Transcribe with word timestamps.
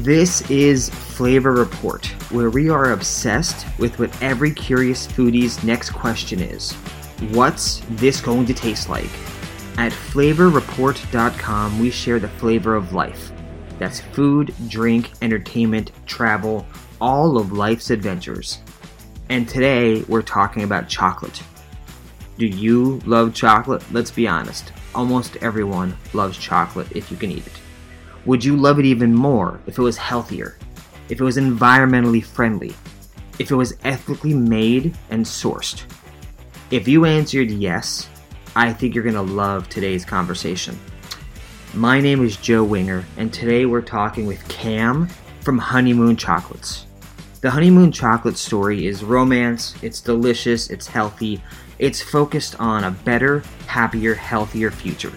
This 0.00 0.42
is 0.50 0.90
Flavor 0.90 1.52
Report, 1.52 2.04
where 2.30 2.50
we 2.50 2.68
are 2.68 2.92
obsessed 2.92 3.66
with 3.78 3.98
what 3.98 4.22
every 4.22 4.50
curious 4.50 5.06
foodie's 5.06 5.64
next 5.64 5.88
question 5.92 6.38
is 6.38 6.72
What's 7.32 7.80
this 7.92 8.20
going 8.20 8.44
to 8.44 8.52
taste 8.52 8.90
like? 8.90 9.08
At 9.78 9.92
flavorreport.com, 9.92 11.78
we 11.78 11.90
share 11.90 12.18
the 12.18 12.28
flavor 12.28 12.74
of 12.74 12.92
life. 12.92 13.32
That's 13.78 14.00
food, 14.00 14.54
drink, 14.68 15.12
entertainment, 15.22 15.92
travel, 16.04 16.66
all 17.00 17.38
of 17.38 17.52
life's 17.52 17.88
adventures. 17.88 18.58
And 19.30 19.48
today 19.48 20.02
we're 20.02 20.20
talking 20.20 20.62
about 20.62 20.90
chocolate. 20.90 21.42
Do 22.36 22.44
you 22.44 23.00
love 23.06 23.32
chocolate? 23.32 23.82
Let's 23.90 24.10
be 24.10 24.28
honest. 24.28 24.74
Almost 24.94 25.36
everyone 25.36 25.96
loves 26.12 26.36
chocolate 26.36 26.94
if 26.94 27.10
you 27.10 27.16
can 27.16 27.30
eat 27.30 27.46
it. 27.46 27.60
Would 28.26 28.44
you 28.44 28.56
love 28.56 28.80
it 28.80 28.84
even 28.84 29.14
more 29.14 29.60
if 29.68 29.78
it 29.78 29.82
was 29.82 29.96
healthier? 29.96 30.58
If 31.08 31.20
it 31.20 31.24
was 31.24 31.36
environmentally 31.36 32.24
friendly? 32.24 32.74
If 33.38 33.52
it 33.52 33.54
was 33.54 33.76
ethically 33.84 34.34
made 34.34 34.98
and 35.10 35.24
sourced? 35.24 35.84
If 36.72 36.88
you 36.88 37.04
answered 37.04 37.52
yes, 37.52 38.08
I 38.56 38.72
think 38.72 38.96
you're 38.96 39.04
going 39.04 39.14
to 39.14 39.22
love 39.22 39.68
today's 39.68 40.04
conversation. 40.04 40.76
My 41.72 42.00
name 42.00 42.24
is 42.24 42.36
Joe 42.36 42.64
Winger, 42.64 43.04
and 43.16 43.32
today 43.32 43.64
we're 43.64 43.80
talking 43.80 44.26
with 44.26 44.48
Cam 44.48 45.06
from 45.42 45.58
Honeymoon 45.58 46.16
Chocolates. 46.16 46.86
The 47.42 47.50
Honeymoon 47.50 47.92
Chocolate 47.92 48.38
story 48.38 48.88
is 48.88 49.04
romance, 49.04 49.76
it's 49.82 50.00
delicious, 50.00 50.68
it's 50.68 50.88
healthy, 50.88 51.40
it's 51.78 52.02
focused 52.02 52.58
on 52.58 52.82
a 52.82 52.90
better, 52.90 53.44
happier, 53.68 54.14
healthier 54.14 54.72
future. 54.72 55.12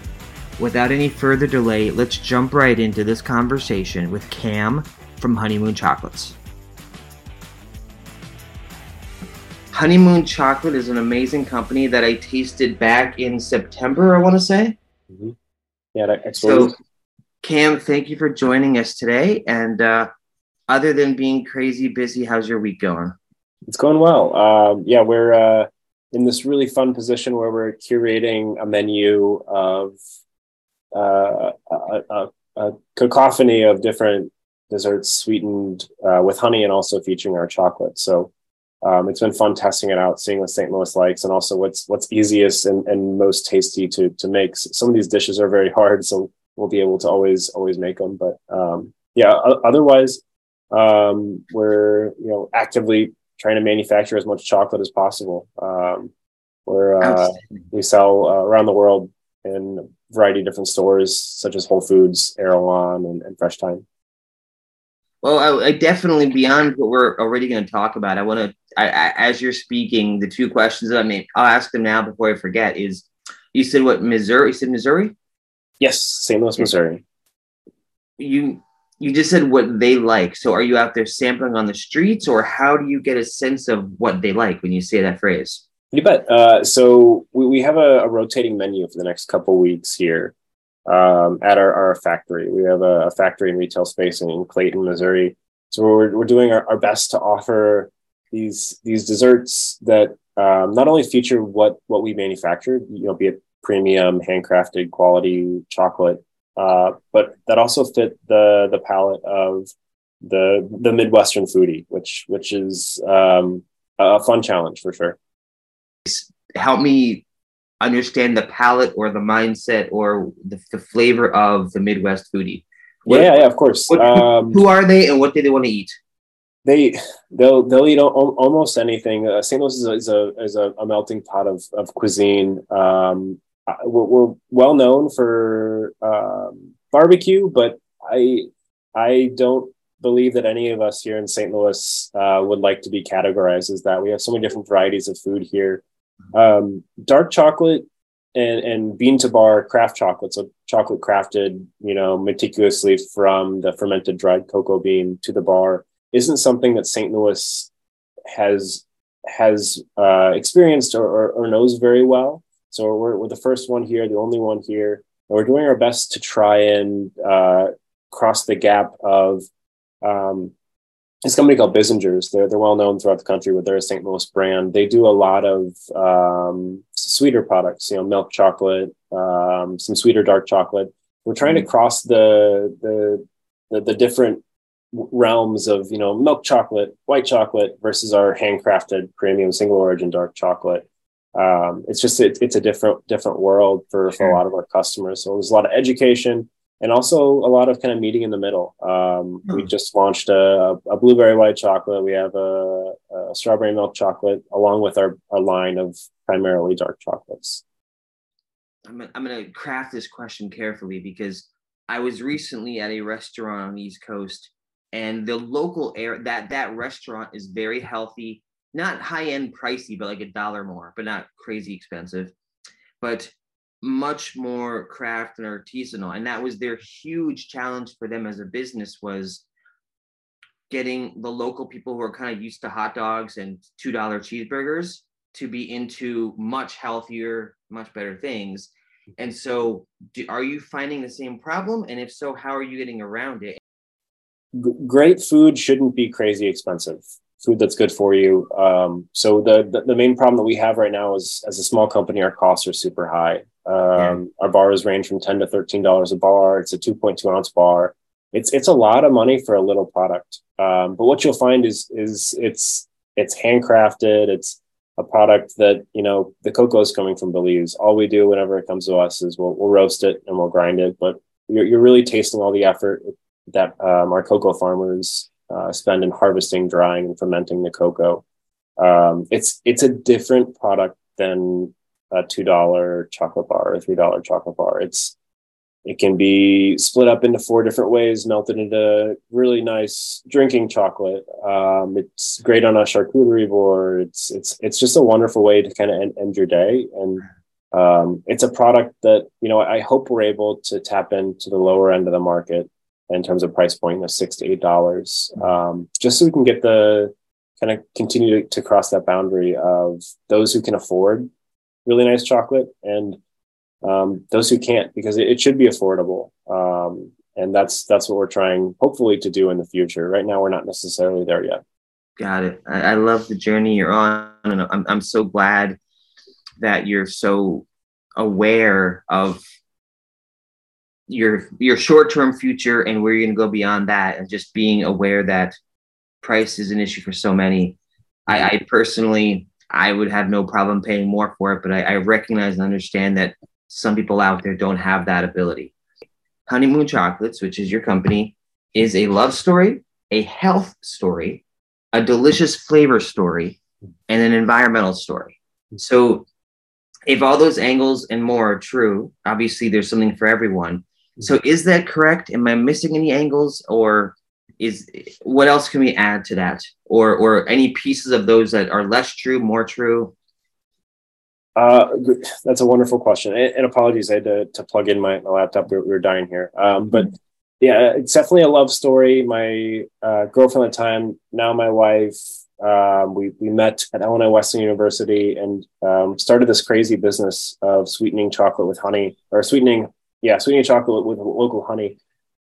Without 0.60 0.92
any 0.92 1.08
further 1.08 1.46
delay, 1.46 1.90
let's 1.90 2.18
jump 2.18 2.52
right 2.52 2.78
into 2.78 3.02
this 3.02 3.22
conversation 3.22 4.10
with 4.10 4.28
Cam 4.28 4.82
from 5.16 5.34
Honeymoon 5.34 5.74
Chocolates. 5.74 6.34
Honeymoon 9.72 10.26
Chocolate 10.26 10.74
is 10.74 10.90
an 10.90 10.98
amazing 10.98 11.46
company 11.46 11.86
that 11.86 12.04
I 12.04 12.16
tasted 12.16 12.78
back 12.78 13.18
in 13.18 13.40
September, 13.40 14.14
I 14.14 14.18
want 14.18 14.34
to 14.34 14.40
say. 14.40 14.76
Mm-hmm. 15.10 15.30
Yeah, 15.94 16.06
that, 16.06 16.36
so, 16.36 16.74
Cam, 17.42 17.80
thank 17.80 18.10
you 18.10 18.16
for 18.16 18.28
joining 18.28 18.76
us 18.76 18.96
today. 18.96 19.42
And 19.46 19.80
uh, 19.80 20.10
other 20.68 20.92
than 20.92 21.16
being 21.16 21.46
crazy 21.46 21.88
busy, 21.88 22.26
how's 22.26 22.46
your 22.46 22.60
week 22.60 22.80
going? 22.80 23.14
It's 23.66 23.78
going 23.78 23.98
well. 23.98 24.36
Um, 24.36 24.84
yeah, 24.86 25.00
we're 25.00 25.32
uh, 25.32 25.68
in 26.12 26.26
this 26.26 26.44
really 26.44 26.66
fun 26.66 26.92
position 26.92 27.34
where 27.34 27.50
we're 27.50 27.72
curating 27.72 28.62
a 28.62 28.66
menu 28.66 29.42
of 29.48 29.94
uh, 30.94 31.52
a, 31.70 32.00
a, 32.10 32.28
a, 32.56 32.72
cacophony 32.96 33.62
of 33.62 33.82
different 33.82 34.32
desserts 34.70 35.12
sweetened 35.12 35.88
uh, 36.04 36.22
with 36.22 36.38
honey 36.38 36.64
and 36.64 36.72
also 36.72 37.00
featuring 37.00 37.36
our 37.36 37.46
chocolate. 37.46 37.98
So 37.98 38.32
um, 38.82 39.08
it's 39.08 39.20
been 39.20 39.32
fun 39.32 39.54
testing 39.54 39.90
it 39.90 39.98
out, 39.98 40.20
seeing 40.20 40.40
what 40.40 40.50
St. 40.50 40.70
Louis 40.70 40.96
likes, 40.96 41.24
and 41.24 41.32
also 41.32 41.56
what's 41.56 41.86
what's 41.88 42.10
easiest 42.12 42.64
and, 42.64 42.86
and 42.88 43.18
most 43.18 43.46
tasty 43.46 43.86
to 43.88 44.10
to 44.10 44.28
make. 44.28 44.56
Some 44.56 44.88
of 44.88 44.94
these 44.94 45.08
dishes 45.08 45.38
are 45.38 45.48
very 45.48 45.70
hard, 45.70 46.04
so 46.04 46.30
we'll 46.56 46.68
be 46.68 46.80
able 46.80 46.98
to 46.98 47.08
always 47.08 47.50
always 47.50 47.78
make 47.78 47.98
them. 47.98 48.16
But 48.16 48.38
um, 48.48 48.94
yeah, 49.14 49.32
otherwise, 49.32 50.20
um, 50.70 51.44
we're 51.52 52.06
you 52.18 52.28
know 52.28 52.48
actively 52.54 53.12
trying 53.38 53.56
to 53.56 53.62
manufacture 53.62 54.16
as 54.16 54.24
much 54.24 54.46
chocolate 54.46 54.80
as 54.80 54.90
possible. 54.90 55.46
Um, 55.60 56.10
we're 56.64 57.02
uh, 57.02 57.28
we 57.70 57.82
sell 57.82 58.26
uh, 58.26 58.44
around 58.44 58.64
the 58.64 58.72
world 58.72 59.10
in 59.44 59.78
a 59.80 60.14
variety 60.14 60.40
of 60.40 60.46
different 60.46 60.68
stores, 60.68 61.20
such 61.20 61.56
as 61.56 61.66
Whole 61.66 61.80
Foods, 61.80 62.36
Erewhon, 62.38 63.04
and, 63.04 63.22
and 63.22 63.38
Fresh 63.38 63.58
Thyme. 63.58 63.86
Well, 65.22 65.38
I, 65.38 65.66
I, 65.66 65.72
definitely 65.72 66.30
beyond 66.30 66.76
what 66.76 66.88
we're 66.88 67.18
already 67.18 67.48
going 67.48 67.64
to 67.64 67.70
talk 67.70 67.96
about. 67.96 68.16
I 68.16 68.22
want 68.22 68.40
to, 68.40 68.54
as 68.78 69.42
you're 69.42 69.52
speaking, 69.52 70.18
the 70.18 70.28
two 70.28 70.48
questions 70.48 70.90
that 70.90 70.98
I 70.98 71.02
mean, 71.02 71.26
I'll 71.36 71.44
ask 71.44 71.70
them 71.70 71.82
now 71.82 72.00
before 72.00 72.32
I 72.32 72.36
forget. 72.36 72.78
Is 72.78 73.04
you 73.52 73.64
said 73.64 73.82
what 73.82 74.02
Missouri? 74.02 74.48
You 74.48 74.52
said 74.54 74.70
Missouri? 74.70 75.14
Yes, 75.78 76.02
St. 76.02 76.40
Louis, 76.40 76.58
Missouri. 76.58 77.04
You 78.16 78.62
you 78.98 79.12
just 79.12 79.30
said 79.30 79.50
what 79.50 79.80
they 79.80 79.96
like. 79.96 80.36
So 80.36 80.52
are 80.52 80.62
you 80.62 80.76
out 80.76 80.94
there 80.94 81.06
sampling 81.06 81.56
on 81.56 81.66
the 81.66 81.74
streets, 81.74 82.28
or 82.28 82.42
how 82.42 82.76
do 82.76 82.88
you 82.88 83.00
get 83.00 83.16
a 83.16 83.24
sense 83.24 83.68
of 83.68 83.90
what 83.98 84.20
they 84.20 84.32
like 84.32 84.62
when 84.62 84.72
you 84.72 84.80
say 84.80 85.02
that 85.02 85.20
phrase? 85.20 85.66
You 85.92 86.02
bet. 86.02 86.30
Uh, 86.30 86.62
so 86.62 87.26
we, 87.32 87.46
we 87.46 87.62
have 87.62 87.76
a, 87.76 88.00
a, 88.00 88.08
rotating 88.08 88.56
menu 88.56 88.86
for 88.86 88.96
the 88.96 89.04
next 89.04 89.26
couple 89.26 89.58
weeks 89.58 89.96
here 89.96 90.34
um, 90.86 91.40
at 91.42 91.58
our, 91.58 91.72
our 91.74 91.94
factory. 91.96 92.48
We 92.50 92.62
have 92.62 92.82
a, 92.82 93.08
a, 93.08 93.10
factory 93.10 93.50
and 93.50 93.58
retail 93.58 93.84
space 93.84 94.20
in, 94.20 94.44
Clayton, 94.46 94.84
Missouri. 94.84 95.36
So 95.70 95.82
we're, 95.82 96.16
we're 96.16 96.24
doing 96.24 96.52
our, 96.52 96.68
our 96.68 96.78
best 96.78 97.10
to 97.10 97.18
offer 97.18 97.90
these 98.30 98.78
these 98.84 99.04
desserts 99.04 99.78
that 99.82 100.10
um, 100.36 100.74
not 100.74 100.86
only 100.86 101.02
feature 101.02 101.42
what 101.42 101.78
what 101.88 102.04
we 102.04 102.14
manufactured, 102.14 102.82
you 102.88 103.06
know, 103.06 103.14
be 103.14 103.26
it 103.26 103.42
premium, 103.64 104.20
handcrafted, 104.20 104.92
quality 104.92 105.64
chocolate, 105.70 106.24
uh, 106.56 106.92
but 107.12 107.34
that 107.48 107.58
also 107.58 107.84
fit 107.84 108.16
the 108.28 108.68
the 108.70 108.78
palate 108.78 109.24
of 109.24 109.68
the 110.20 110.68
the 110.80 110.92
Midwestern 110.92 111.46
foodie, 111.46 111.86
which 111.88 112.26
which 112.28 112.52
is 112.52 113.02
um, 113.04 113.64
a 113.98 114.22
fun 114.22 114.42
challenge 114.42 114.80
for 114.80 114.92
sure 114.92 115.18
help 116.54 116.80
me 116.80 117.26
understand 117.80 118.36
the 118.36 118.42
palate 118.42 118.92
or 118.96 119.10
the 119.10 119.18
mindset 119.18 119.88
or 119.90 120.32
the, 120.44 120.60
the 120.70 120.78
flavor 120.78 121.30
of 121.30 121.72
the 121.72 121.80
Midwest 121.80 122.32
foodie. 122.32 122.64
What, 123.04 123.22
yeah, 123.22 123.36
yeah, 123.36 123.46
of 123.46 123.56
course. 123.56 123.86
What, 123.88 124.00
um, 124.00 124.52
who 124.52 124.66
are 124.66 124.84
they 124.84 125.08
and 125.08 125.18
what 125.18 125.34
do 125.34 125.40
they 125.40 125.50
want 125.50 125.64
to 125.64 125.70
eat? 125.70 125.90
They 126.66 126.94
they'll 127.30 127.62
they'll 127.62 127.88
eat 127.88 127.98
almost 127.98 128.76
anything. 128.76 129.26
Uh, 129.26 129.40
St. 129.40 129.60
Louis 129.60 129.74
is 129.74 129.86
a 129.86 129.92
is 129.92 130.08
a, 130.08 130.32
is 130.38 130.56
a, 130.56 130.74
a 130.78 130.84
melting 130.84 131.22
pot 131.22 131.46
of 131.46 131.64
of 131.72 131.94
cuisine. 131.94 132.66
Um, 132.70 133.40
we're, 133.84 134.04
we're, 134.04 134.34
well 134.50 134.74
known 134.74 135.08
for 135.08 135.94
um, 136.02 136.74
barbecue, 136.92 137.48
but 137.48 137.78
I 138.02 138.42
I 138.94 139.30
don't 139.34 139.72
believe 140.02 140.34
that 140.34 140.46
any 140.46 140.70
of 140.70 140.80
us 140.80 141.02
here 141.02 141.18
in 141.18 141.28
St. 141.28 141.52
Louis 141.52 142.10
uh, 142.14 142.42
would 142.44 142.60
like 142.60 142.82
to 142.82 142.90
be 142.90 143.04
categorized 143.04 143.70
as 143.70 143.82
that. 143.84 144.02
We 144.02 144.10
have 144.10 144.20
so 144.20 144.32
many 144.32 144.46
different 144.46 144.68
varieties 144.68 145.08
of 145.08 145.18
food 145.18 145.42
here. 145.42 145.82
Um, 146.34 146.84
dark 147.04 147.30
chocolate 147.30 147.84
and, 148.34 148.60
and 148.60 148.98
bean 148.98 149.18
to 149.18 149.28
bar 149.28 149.64
craft 149.64 149.96
chocolate, 149.96 150.34
so 150.34 150.50
chocolate 150.66 151.00
crafted, 151.00 151.66
you 151.80 151.94
know, 151.94 152.16
meticulously 152.16 152.98
from 153.12 153.60
the 153.60 153.72
fermented 153.72 154.18
dried 154.18 154.48
cocoa 154.48 154.78
bean 154.78 155.18
to 155.22 155.32
the 155.32 155.40
bar, 155.40 155.84
isn't 156.12 156.36
something 156.36 156.74
that 156.74 156.86
St. 156.86 157.12
Louis 157.12 157.70
has 158.26 158.84
has 159.26 159.82
uh, 159.96 160.32
experienced 160.34 160.94
or, 160.94 161.04
or, 161.04 161.30
or, 161.30 161.46
knows 161.46 161.74
very 161.74 162.02
well. 162.02 162.42
So 162.70 162.94
we're, 162.94 163.16
we're 163.16 163.28
the 163.28 163.36
first 163.36 163.68
one 163.68 163.82
here, 163.82 164.08
the 164.08 164.16
only 164.16 164.38
one 164.38 164.62
here. 164.66 164.94
And 165.28 165.36
we're 165.36 165.44
doing 165.44 165.64
our 165.64 165.76
best 165.76 166.12
to 166.12 166.20
try 166.20 166.58
and 166.58 167.10
uh, 167.18 167.68
cross 168.10 168.46
the 168.46 168.54
gap 168.54 168.92
of 169.04 169.42
um, 170.02 170.52
this 171.22 171.36
company 171.36 171.56
called 171.56 171.74
Bissinger's. 171.74 172.30
They're 172.30 172.48
they're 172.48 172.58
well 172.58 172.76
known 172.76 172.98
throughout 172.98 173.18
the 173.18 173.24
country, 173.24 173.52
but 173.52 173.64
they're 173.64 173.76
a 173.76 173.82
St. 173.82 174.04
Louis 174.04 174.24
brand. 174.26 174.72
They 174.72 174.86
do 174.86 175.06
a 175.06 175.08
lot 175.08 175.44
of 175.44 175.76
um, 175.94 176.84
sweeter 176.96 177.42
products, 177.42 177.90
you 177.90 177.98
know, 177.98 178.04
milk 178.04 178.30
chocolate, 178.30 178.94
um, 179.12 179.78
some 179.78 179.94
sweeter 179.94 180.22
dark 180.22 180.46
chocolate. 180.46 180.92
We're 181.24 181.34
trying 181.34 181.56
to 181.56 181.60
mm-hmm. 181.60 181.70
cross 181.70 182.02
the 182.02 182.76
the 182.80 183.26
the, 183.70 183.80
the 183.82 183.94
different 183.94 184.44
realms 184.92 185.68
of 185.68 185.88
you 185.90 185.98
know 185.98 186.18
milk 186.18 186.42
chocolate, 186.42 186.96
white 187.04 187.26
chocolate 187.26 187.78
versus 187.82 188.14
our 188.14 188.34
handcrafted 188.34 189.14
premium 189.16 189.52
single 189.52 189.76
origin 189.76 190.10
dark 190.10 190.34
chocolate. 190.34 190.88
Um, 191.38 191.84
it's 191.86 192.00
just 192.00 192.18
it, 192.20 192.38
it's 192.40 192.56
a 192.56 192.60
different 192.60 193.06
different 193.06 193.40
world 193.40 193.84
for, 193.90 194.10
for 194.10 194.30
a 194.30 194.34
lot 194.34 194.46
of 194.46 194.54
our 194.54 194.66
customers. 194.66 195.22
So 195.22 195.34
there's 195.34 195.50
a 195.50 195.54
lot 195.54 195.66
of 195.66 195.72
education 195.72 196.48
and 196.80 196.90
also 196.90 197.20
a 197.20 197.50
lot 197.50 197.68
of 197.68 197.80
kind 197.80 197.92
of 197.92 198.00
meeting 198.00 198.22
in 198.22 198.30
the 198.30 198.38
middle. 198.38 198.74
Um, 198.82 199.42
hmm. 199.46 199.56
We 199.56 199.64
just 199.64 199.94
launched 199.94 200.28
a, 200.28 200.78
a, 200.90 200.96
blueberry 200.96 201.36
white 201.36 201.56
chocolate. 201.56 202.02
We 202.02 202.12
have 202.12 202.34
a, 202.34 202.92
a, 203.12 203.34
strawberry 203.34 203.74
milk 203.74 203.94
chocolate, 203.94 204.42
along 204.52 204.80
with 204.80 204.96
our, 204.96 205.18
our 205.30 205.40
line 205.40 205.78
of 205.78 205.96
primarily 206.26 206.74
dark 206.74 206.98
chocolates. 207.00 207.64
I'm, 208.86 209.08
I'm 209.14 209.24
going 209.24 209.44
to 209.44 209.50
craft 209.52 209.92
this 209.92 210.08
question 210.08 210.48
carefully 210.48 211.00
because 211.00 211.48
I 211.88 211.98
was 211.98 212.22
recently 212.22 212.80
at 212.80 212.90
a 212.90 213.00
restaurant 213.02 213.68
on 213.68 213.74
the 213.74 213.82
East 213.82 214.00
Coast, 214.06 214.50
and 214.92 215.26
the 215.26 215.36
local 215.36 215.92
air 215.96 216.22
that 216.24 216.50
that 216.50 216.74
restaurant 216.74 217.30
is 217.34 217.46
very 217.46 217.80
healthy, 217.80 218.42
not 218.72 219.02
high 219.02 219.26
end 219.26 219.54
pricey, 219.56 219.98
but 219.98 220.08
like 220.08 220.20
a 220.20 220.26
dollar 220.26 220.64
more, 220.64 220.92
but 220.96 221.04
not 221.04 221.26
crazy 221.38 221.74
expensive. 221.74 222.32
But 223.00 223.30
much 223.82 224.36
more 224.36 224.86
craft 224.86 225.38
and 225.38 225.46
artisanal 225.46 226.14
and 226.14 226.26
that 226.26 226.42
was 226.42 226.58
their 226.58 226.76
huge 226.76 227.48
challenge 227.48 227.96
for 227.98 228.08
them 228.08 228.26
as 228.26 228.38
a 228.38 228.44
business 228.44 228.98
was 229.00 229.44
getting 230.70 231.20
the 231.22 231.30
local 231.30 231.66
people 231.66 231.94
who 231.94 232.00
are 232.00 232.12
kind 232.12 232.36
of 232.36 232.42
used 232.42 232.60
to 232.60 232.68
hot 232.68 232.94
dogs 232.94 233.38
and 233.38 233.58
$2 233.84 233.92
cheeseburgers 233.94 234.98
to 235.34 235.48
be 235.48 235.72
into 235.72 236.34
much 236.36 236.76
healthier 236.76 237.56
much 237.70 237.92
better 237.94 238.16
things 238.16 238.70
and 239.18 239.34
so 239.34 239.86
do, 240.12 240.26
are 240.28 240.42
you 240.42 240.60
finding 240.60 241.00
the 241.00 241.08
same 241.08 241.38
problem 241.38 241.86
and 241.88 241.98
if 241.98 242.12
so 242.12 242.34
how 242.34 242.54
are 242.54 242.62
you 242.62 242.76
getting 242.76 243.00
around 243.00 243.42
it 243.42 243.58
great 244.86 245.22
food 245.22 245.58
shouldn't 245.58 245.94
be 245.94 246.08
crazy 246.08 246.46
expensive. 246.46 247.04
Food 247.44 247.58
that's 247.58 247.74
good 247.74 247.90
for 247.90 248.12
you. 248.12 248.48
Um, 248.56 249.08
so 249.12 249.40
the, 249.40 249.62
the, 249.70 249.82
the 249.86 249.96
main 249.96 250.16
problem 250.16 250.36
that 250.36 250.42
we 250.42 250.56
have 250.56 250.76
right 250.76 250.92
now 250.92 251.14
is 251.14 251.42
as 251.46 251.58
a 251.58 251.64
small 251.64 251.86
company, 251.86 252.20
our 252.22 252.30
costs 252.30 252.66
are 252.66 252.72
super 252.72 253.06
high. 253.06 253.44
Um, 253.70 254.24
yeah. 254.40 254.44
Our 254.44 254.48
bars 254.48 254.84
range 254.84 255.06
from 255.06 255.20
ten 255.20 255.38
to 255.38 255.46
thirteen 255.46 255.82
dollars 255.82 256.12
a 256.12 256.16
bar. 256.16 256.58
It's 256.58 256.72
a 256.72 256.78
two 256.78 256.94
point 256.94 257.18
two 257.18 257.30
ounce 257.30 257.50
bar. 257.50 257.94
It's 258.32 258.52
it's 258.52 258.68
a 258.68 258.72
lot 258.72 259.04
of 259.04 259.12
money 259.12 259.42
for 259.44 259.54
a 259.54 259.62
little 259.62 259.86
product. 259.86 260.40
Um, 260.58 260.96
but 260.96 261.04
what 261.04 261.22
you'll 261.22 261.34
find 261.34 261.64
is 261.64 261.88
is 261.90 262.34
it's 262.38 262.88
it's 263.16 263.40
handcrafted. 263.40 264.28
It's 264.28 264.60
a 264.98 265.04
product 265.04 265.56
that 265.58 265.86
you 265.92 266.02
know 266.02 266.34
the 266.42 266.52
cocoa 266.52 266.80
is 266.80 266.92
coming 266.92 267.16
from 267.16 267.32
Belize. 267.32 267.74
All 267.74 267.94
we 267.94 268.06
do 268.06 268.28
whenever 268.28 268.58
it 268.58 268.66
comes 268.66 268.86
to 268.86 268.96
us 268.96 269.22
is 269.22 269.38
we'll, 269.38 269.54
we'll 269.54 269.68
roast 269.68 270.04
it 270.04 270.22
and 270.26 270.36
we'll 270.36 270.48
grind 270.48 270.80
it. 270.80 270.96
But 270.98 271.16
you're, 271.48 271.64
you're 271.64 271.80
really 271.80 272.02
tasting 272.02 272.40
all 272.40 272.52
the 272.52 272.64
effort 272.64 273.02
that 273.48 273.74
um, 273.80 274.12
our 274.12 274.22
cocoa 274.22 274.52
farmers 274.52 275.30
uh, 275.48 275.72
spend 275.72 276.04
in 276.04 276.10
harvesting, 276.10 276.68
drying, 276.68 277.06
and 277.06 277.18
fermenting 277.18 277.62
the 277.62 277.70
cocoa. 277.70 278.24
Um, 278.76 279.26
it's 279.30 279.60
it's 279.64 279.82
a 279.82 279.88
different 279.88 280.56
product 280.58 280.96
than 281.18 281.74
a 282.12 282.22
two 282.22 282.44
dollar 282.44 283.08
chocolate 283.12 283.48
bar 283.48 283.74
or 283.74 283.80
three 283.80 283.94
dollar 283.94 284.20
chocolate 284.20 284.56
bar. 284.56 284.80
It's 284.80 285.16
it 285.84 285.98
can 285.98 286.16
be 286.16 286.76
split 286.76 287.08
up 287.08 287.24
into 287.24 287.38
four 287.38 287.62
different 287.62 287.90
ways, 287.90 288.26
melted 288.26 288.58
into 288.58 289.16
really 289.30 289.62
nice 289.62 290.22
drinking 290.28 290.68
chocolate. 290.68 291.24
Um, 291.44 291.96
it's 291.96 292.40
great 292.42 292.64
on 292.64 292.76
a 292.76 292.82
charcuterie 292.82 293.48
board. 293.48 294.02
It's 294.02 294.30
it's 294.30 294.58
it's 294.60 294.78
just 294.78 294.96
a 294.96 295.02
wonderful 295.02 295.42
way 295.42 295.62
to 295.62 295.74
kind 295.74 295.90
of 295.90 296.00
end, 296.00 296.14
end 296.20 296.36
your 296.36 296.46
day, 296.46 296.86
and 296.94 297.22
um, 297.72 298.22
it's 298.26 298.42
a 298.42 298.52
product 298.52 298.94
that 299.02 299.28
you 299.40 299.48
know 299.48 299.60
I 299.60 299.80
hope 299.80 300.10
we're 300.10 300.22
able 300.22 300.56
to 300.64 300.80
tap 300.80 301.12
into 301.12 301.48
the 301.48 301.56
lower 301.56 301.92
end 301.92 302.06
of 302.06 302.12
the 302.12 302.20
market 302.20 302.70
in 303.08 303.22
terms 303.22 303.42
of 303.42 303.54
price 303.54 303.74
point 303.74 304.04
of 304.04 304.10
six 304.10 304.36
to 304.36 304.46
eight 304.46 304.60
dollars, 304.60 305.32
um, 305.42 305.88
just 305.98 306.18
so 306.18 306.26
we 306.26 306.32
can 306.32 306.44
get 306.44 306.60
the 306.60 307.14
kind 307.58 307.72
of 307.72 307.84
continue 307.94 308.42
to, 308.42 308.48
to 308.48 308.62
cross 308.62 308.90
that 308.90 309.06
boundary 309.06 309.56
of 309.56 310.02
those 310.28 310.52
who 310.52 310.62
can 310.62 310.74
afford 310.74 311.30
really 311.90 312.04
nice 312.04 312.22
chocolate 312.22 312.68
and 312.84 313.16
um, 313.82 314.24
those 314.30 314.48
who 314.48 314.58
can't 314.58 314.94
because 314.94 315.16
it, 315.16 315.28
it 315.28 315.40
should 315.40 315.58
be 315.58 315.66
affordable. 315.66 316.30
Um, 316.48 317.12
and 317.36 317.52
that's 317.54 317.84
that's 317.84 318.08
what 318.08 318.16
we're 318.16 318.26
trying 318.28 318.74
hopefully 318.80 319.18
to 319.18 319.30
do 319.30 319.50
in 319.50 319.58
the 319.58 319.66
future. 319.66 320.08
Right 320.08 320.24
now 320.24 320.40
we're 320.40 320.50
not 320.50 320.66
necessarily 320.66 321.24
there 321.24 321.44
yet. 321.44 321.64
Got 322.16 322.44
it. 322.44 322.62
I, 322.66 322.80
I 322.92 322.94
love 322.94 323.26
the 323.26 323.34
journey 323.34 323.74
you're 323.74 323.92
on 323.92 324.30
and 324.44 324.62
I'm, 324.62 324.84
I'm 324.88 325.00
so 325.00 325.24
glad 325.24 325.78
that 326.60 326.86
you're 326.86 327.06
so 327.06 327.66
aware 328.16 329.04
of 329.08 329.42
your 331.08 331.48
your 331.58 331.76
short-term 331.76 332.34
future 332.34 332.82
and 332.82 333.02
where 333.02 333.12
you're 333.12 333.26
going 333.26 333.34
to 333.34 333.44
go 333.44 333.48
beyond 333.48 333.88
that 333.88 334.18
and 334.18 334.28
just 334.28 334.54
being 334.54 334.84
aware 334.84 335.24
that 335.24 335.54
price 336.22 336.60
is 336.60 336.70
an 336.70 336.78
issue 336.78 337.00
for 337.00 337.12
so 337.12 337.34
many. 337.34 337.78
I, 338.28 338.42
I 338.42 338.66
personally 338.68 339.48
i 339.70 339.92
would 339.92 340.10
have 340.10 340.28
no 340.28 340.44
problem 340.44 340.82
paying 340.82 341.08
more 341.08 341.34
for 341.38 341.52
it 341.52 341.62
but 341.62 341.72
I, 341.72 341.82
I 341.82 341.96
recognize 341.96 342.54
and 342.54 342.62
understand 342.62 343.16
that 343.16 343.34
some 343.70 343.94
people 343.94 344.20
out 344.20 344.42
there 344.42 344.56
don't 344.56 344.78
have 344.78 345.06
that 345.06 345.24
ability. 345.24 345.72
Honeymoon 346.48 346.88
Chocolates, 346.88 347.40
which 347.40 347.60
is 347.60 347.70
your 347.70 347.80
company, 347.80 348.36
is 348.74 348.96
a 348.96 349.06
love 349.06 349.32
story, 349.32 349.84
a 350.10 350.22
health 350.22 350.74
story, 350.82 351.44
a 351.92 352.02
delicious 352.02 352.56
flavor 352.56 352.98
story, 352.98 353.60
and 354.08 354.20
an 354.20 354.32
environmental 354.32 354.92
story. 354.92 355.38
So, 355.76 356.26
if 357.06 357.22
all 357.22 357.38
those 357.38 357.58
angles 357.58 358.06
and 358.08 358.22
more 358.22 358.52
are 358.52 358.58
true, 358.58 359.12
obviously 359.24 359.68
there's 359.68 359.88
something 359.88 360.16
for 360.16 360.26
everyone. 360.26 360.84
So, 361.20 361.40
is 361.44 361.64
that 361.64 361.86
correct? 361.86 362.28
Am 362.30 362.46
I 362.48 362.56
missing 362.56 362.96
any 362.96 363.12
angles, 363.12 363.64
or 363.68 364.16
is 364.60 364.88
what 365.22 365.48
else 365.48 365.68
can 365.68 365.80
we 365.80 365.94
add 365.96 366.24
to 366.26 366.36
that, 366.36 366.62
or 366.84 367.16
or 367.16 367.48
any 367.48 367.72
pieces 367.72 368.12
of 368.12 368.26
those 368.26 368.52
that 368.52 368.70
are 368.70 368.86
less 368.86 369.16
true, 369.16 369.40
more 369.40 369.64
true? 369.64 370.14
Uh, 371.56 371.88
that's 372.44 372.60
a 372.60 372.66
wonderful 372.66 373.00
question. 373.00 373.36
And, 373.36 373.54
and, 373.54 373.66
apologies, 373.66 374.10
I 374.10 374.14
had 374.14 374.24
to, 374.24 374.44
to 374.54 374.62
plug 374.62 374.88
in 374.88 375.00
my, 375.00 375.18
my 375.20 375.30
laptop. 375.30 375.70
We, 375.70 375.78
we 375.78 375.88
were 375.88 375.98
dying 375.98 376.28
here. 376.28 376.52
Um, 376.56 376.88
but 376.88 377.06
yeah, 377.58 377.92
it's 377.96 378.12
definitely 378.12 378.42
a 378.42 378.48
love 378.48 378.70
story. 378.70 379.22
My 379.22 379.84
uh, 380.00 380.26
girlfriend 380.26 380.66
at 380.66 380.72
the 380.72 380.76
time, 380.76 381.18
now 381.32 381.52
my 381.52 381.68
wife, 381.68 382.16
um, 382.62 383.14
we, 383.14 383.32
we 383.40 383.50
met 383.50 383.84
at 383.92 384.00
Illinois 384.00 384.30
Wesleyan 384.30 384.62
University 384.62 385.36
and 385.36 385.66
um, 385.82 386.18
started 386.18 386.48
this 386.48 386.62
crazy 386.62 386.96
business 386.96 387.56
of 387.62 387.88
sweetening 387.88 388.30
chocolate 388.30 388.68
with 388.68 388.78
honey 388.78 389.18
or 389.30 389.42
sweetening, 389.42 389.92
yeah, 390.22 390.38
sweetening 390.38 390.64
chocolate 390.64 391.04
with 391.04 391.18
local 391.18 391.64
honey. 391.64 391.98